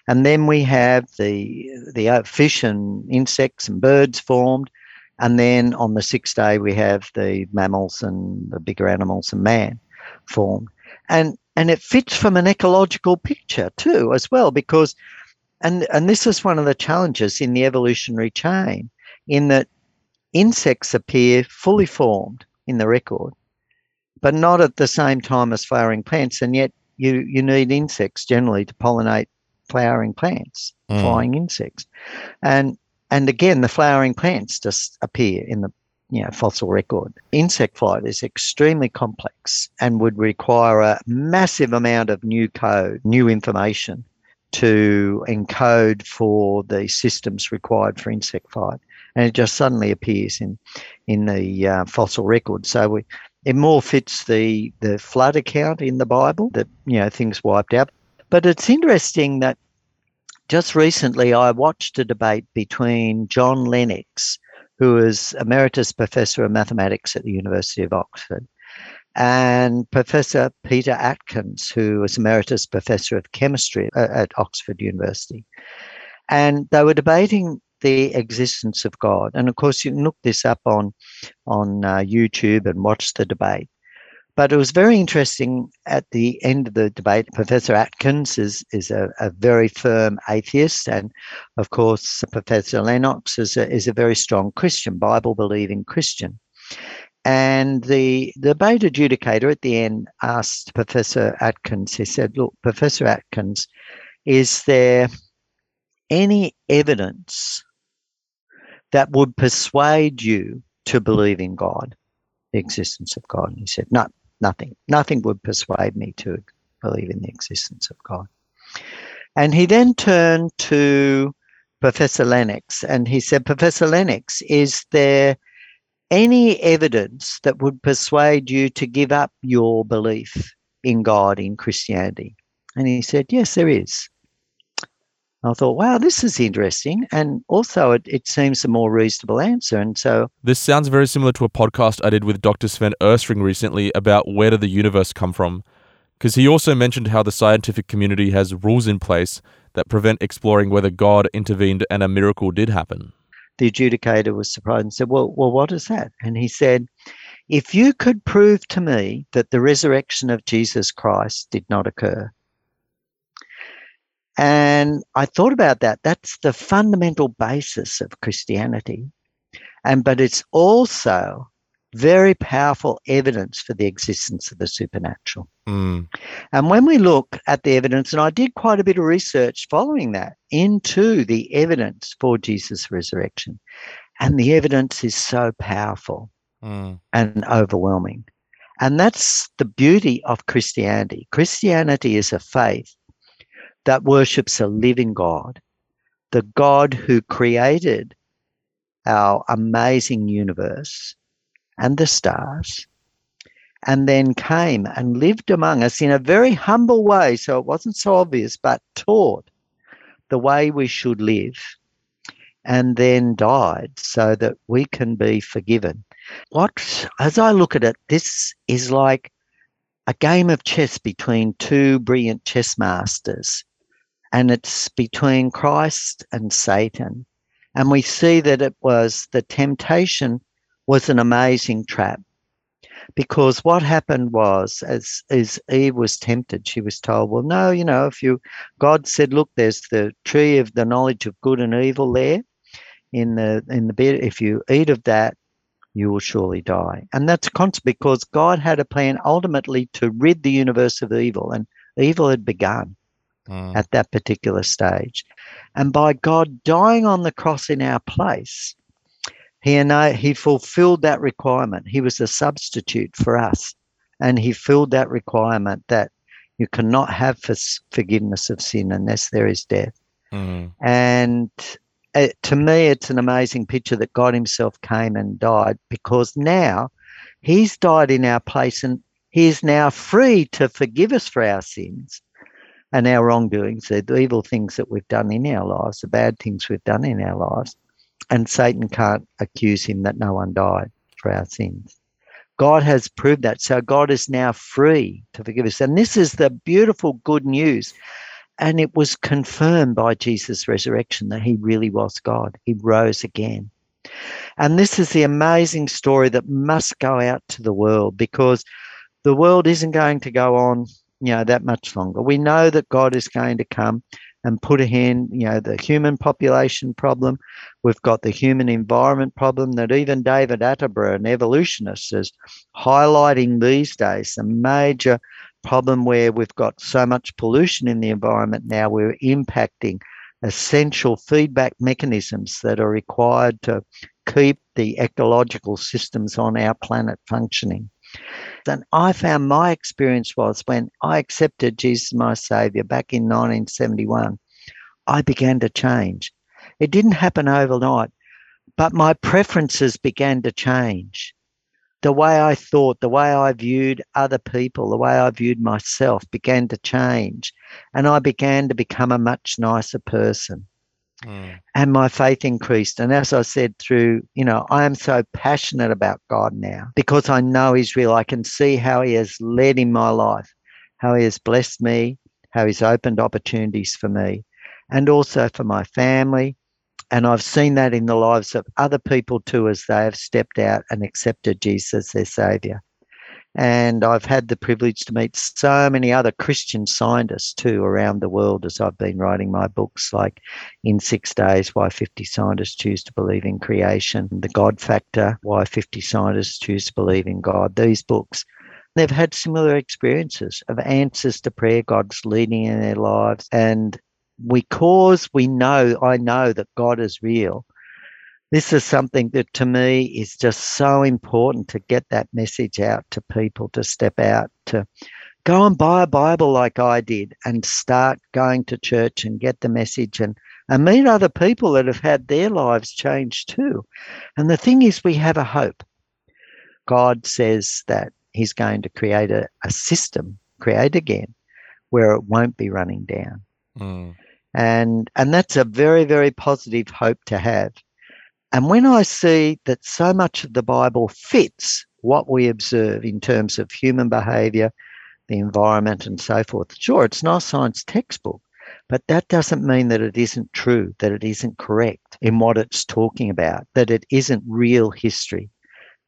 [0.09, 4.71] And then we have the, the uh, fish and insects and birds formed.
[5.19, 9.43] And then on the sixth day, we have the mammals and the bigger animals and
[9.43, 9.79] man
[10.27, 10.69] formed.
[11.09, 14.97] And and it fits from an ecological picture too, as well, because
[15.61, 18.89] and and this is one of the challenges in the evolutionary chain,
[19.29, 19.69] in that
[20.33, 23.35] insects appear fully formed in the record,
[24.23, 28.25] but not at the same time as flowering plants, and yet you you need insects
[28.25, 29.27] generally to pollinate
[29.69, 31.01] flowering plants, Mm.
[31.01, 31.87] flying insects,
[32.43, 32.77] and
[33.11, 35.73] and again the flowering plants just appear in the
[36.11, 37.13] you know fossil record.
[37.33, 43.29] Insect flight is extremely complex and would require a massive amount of new code, new
[43.29, 44.05] information
[44.53, 48.79] to encode for the systems required for insect flight,
[49.17, 50.59] and it just suddenly appears in
[51.07, 52.67] in the uh, fossil record.
[52.67, 53.05] So we,
[53.45, 57.75] it more fits the the flood account in the Bible that you know things wiped
[57.75, 57.91] out.
[58.31, 59.59] But it's interesting that
[60.49, 64.39] just recently I watched a debate between John Lennox,
[64.79, 68.47] who is emeritus professor of mathematics at the University of Oxford,
[69.15, 75.45] and Professor Peter Atkins, who is emeritus professor of chemistry at Oxford University.
[76.29, 79.33] And they were debating the existence of God.
[79.35, 80.95] And of course, you can look this up on,
[81.47, 83.69] on uh, YouTube and watch the debate.
[84.35, 87.29] But it was very interesting at the end of the debate.
[87.35, 90.89] Professor Atkins is, is a, a very firm atheist.
[90.89, 91.13] And
[91.59, 96.39] of course, Professor Lennox is a, is a very strong Christian, Bible believing Christian.
[97.27, 103.69] And the debate adjudicator at the end asked Professor Atkins, he said, Look, Professor Atkins,
[104.25, 105.09] is there
[106.11, 107.63] any evidence
[108.93, 111.95] that would persuade you to believe in God,
[112.53, 113.51] the existence of God?
[113.51, 114.07] And he said, No,
[114.41, 114.77] nothing.
[114.89, 116.43] Nothing would persuade me to
[116.83, 118.27] believe in the existence of God.
[119.37, 121.35] And he then turned to
[121.81, 125.37] Professor Lennox and he said, Professor Lennox, is there
[126.11, 132.37] any evidence that would persuade you to give up your belief in God in Christianity?
[132.77, 134.09] And he said, Yes, there is.
[135.45, 137.07] I thought, wow, this is interesting.
[137.11, 139.79] And also, it, it seems a more reasonable answer.
[139.79, 142.69] And so, This sounds very similar to a podcast I did with Dr.
[142.69, 145.65] Sven Östring recently about where did the universe come from.
[146.19, 150.71] Because he also mentioned how the scientific community has rules in place that prevent exploring
[150.71, 153.13] whether God intervened and a miracle did happen.
[153.59, 156.13] the adjudicator was surprised and said, well, well, what is that?
[156.23, 156.87] And he said,
[157.49, 162.31] if you could prove to me that the resurrection of Jesus Christ did not occur,
[164.39, 166.01] and I thought about that.
[166.03, 169.05] That's the fundamental basis of Christianity.
[169.85, 171.49] And but it's also
[171.95, 175.49] very powerful evidence for the existence of the supernatural.
[175.69, 176.09] Mm.
[176.53, 179.67] And when we look at the evidence, and I did quite a bit of research
[179.71, 183.61] following that into the evidence for Jesus' resurrection,
[184.21, 186.31] and the evidence is so powerful
[186.63, 187.01] Mm.
[187.13, 188.25] and overwhelming.
[188.81, 191.27] And that's the beauty of Christianity.
[191.33, 192.95] Christianity is a faith
[193.85, 195.61] that worships a living God,
[196.31, 198.15] the God who created
[199.07, 201.17] our amazing universe
[201.79, 202.87] and the stars
[203.87, 207.37] and then came and lived among us in a very humble way.
[207.37, 209.49] So it wasn't so obvious, but taught
[210.29, 211.57] the way we should live
[212.65, 216.05] and then died so that we can be forgiven.
[216.51, 219.33] What, as I look at it, this is like
[220.07, 223.65] a game of chess between two brilliant chess masters,
[224.33, 227.27] and it's between Christ and Satan.
[227.75, 230.41] And we see that it was the temptation
[230.87, 232.21] was an amazing trap.
[233.15, 237.85] Because what happened was as as eve was tempted she was told well no you
[237.85, 238.41] know if you
[238.79, 242.43] god said look there's the tree of the knowledge of good and evil there
[243.13, 244.23] in the in the bed.
[244.23, 245.37] If you eat of that
[245.95, 247.07] you will surely die.
[247.13, 251.51] And that's constant because god had a plan ultimately to rid the universe of evil
[251.51, 251.67] and
[251.97, 252.97] evil had begun
[253.49, 253.77] mm.
[253.77, 255.25] at that particular stage
[255.75, 258.75] and by god dying on the cross in our place
[259.63, 259.81] he,
[260.15, 261.87] he fulfilled that requirement.
[261.89, 263.75] He was a substitute for us.
[264.21, 266.11] And he filled that requirement that
[266.59, 267.41] you cannot have
[267.93, 269.95] forgiveness of sin unless there is death.
[270.33, 270.73] Mm.
[270.81, 271.51] And
[272.15, 276.91] it, to me, it's an amazing picture that God Himself came and died because now
[277.41, 281.63] He's died in our place and He is now free to forgive us for our
[281.63, 282.21] sins
[282.93, 286.69] and our wrongdoings, the evil things that we've done in our lives, the bad things
[286.69, 287.77] we've done in our lives
[288.31, 291.99] and Satan can't accuse him that no one died for our sins.
[292.57, 293.61] God has proved that.
[293.61, 295.81] So God is now free to forgive us.
[295.81, 297.93] And this is the beautiful good news.
[298.59, 302.57] And it was confirmed by Jesus' resurrection that he really was God.
[302.65, 303.71] He rose again.
[304.59, 308.65] And this is the amazing story that must go out to the world because
[309.25, 310.87] the world isn't going to go on,
[311.23, 312.21] you know, that much longer.
[312.21, 314.03] We know that God is going to come
[314.45, 317.39] and put a hand, you know, the human population problem.
[317.85, 322.33] We've got the human environment problem that even David Attenborough, an evolutionist, is
[322.77, 324.37] highlighting these days.
[324.37, 325.21] A major
[325.63, 330.01] problem where we've got so much pollution in the environment now, we're impacting
[330.43, 333.81] essential feedback mechanisms that are required to
[334.27, 337.89] keep the ecological systems on our planet functioning.
[338.67, 344.39] And I found my experience was when I accepted Jesus my Savior back in 1971,
[345.07, 346.33] I began to change.
[346.79, 348.11] It didn't happen overnight,
[348.77, 351.35] but my preferences began to change.
[352.03, 356.29] The way I thought, the way I viewed other people, the way I viewed myself
[356.31, 357.53] began to change.
[357.95, 360.67] And I began to become a much nicer person.
[361.25, 361.59] Mm.
[361.75, 363.01] And my faith increased.
[363.01, 367.29] And as I said, through, you know, I am so passionate about God now because
[367.29, 368.13] I know He's real.
[368.13, 370.53] I can see how He has led in my life,
[370.99, 372.19] how He has blessed me,
[372.51, 374.45] how He's opened opportunities for me,
[374.91, 376.57] and also for my family.
[377.11, 380.59] And I've seen that in the lives of other people too as they have stepped
[380.59, 382.83] out and accepted Jesus as their Savior.
[383.55, 388.29] And I've had the privilege to meet so many other Christian scientists too around the
[388.29, 390.41] world as I've been writing my books, like
[390.85, 395.65] In Six Days Why 50 Scientists Choose to Believe in Creation, The God Factor Why
[395.65, 397.77] 50 Scientists Choose to Believe in God.
[397.77, 398.47] These books,
[398.97, 403.49] they've had similar experiences of answers to prayer, God's leading in their lives.
[403.53, 404.01] And
[404.43, 407.67] we because we know, I know that God is real,
[408.53, 413.05] this is something that to me is just so important to get that message out
[413.11, 414.87] to people to step out to
[415.45, 419.59] go and buy a bible like i did and start going to church and get
[419.61, 420.37] the message and
[420.69, 423.85] and meet other people that have had their lives changed too.
[424.37, 425.83] And the thing is we have a hope.
[426.87, 431.35] God says that he's going to create a, a system create again
[431.91, 433.43] where it won't be running down.
[433.79, 434.15] Mm.
[434.55, 437.73] and and that's a very very positive hope to have
[438.53, 443.21] and when I see that so much of the Bible fits what we observe in
[443.21, 444.71] terms of human behavior,
[445.29, 448.41] the environment, and so forth, sure, it's not a science textbook,
[448.89, 452.85] but that doesn't mean that it isn't true, that it isn't correct in what it's
[452.85, 455.49] talking about, that it isn't real history.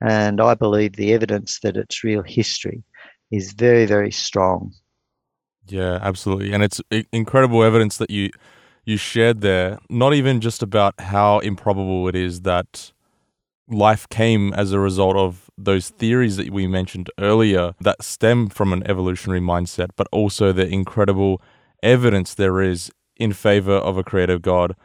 [0.01, 2.83] And I believe the evidence that it's real history
[3.31, 4.73] is very, very strong.
[5.67, 6.53] Yeah, absolutely.
[6.53, 6.81] And it's
[7.13, 8.31] incredible evidence that you
[8.85, 12.93] you shared there, not even just about how improbable it is that
[13.69, 18.73] life came as a result of those theories that we mentioned earlier that stem from
[18.73, 21.41] an evolutionary mindset, but also the incredible
[21.83, 24.77] evidence there is in favor of a creative God.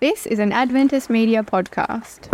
[0.00, 2.28] This is an Adventist Media podcast.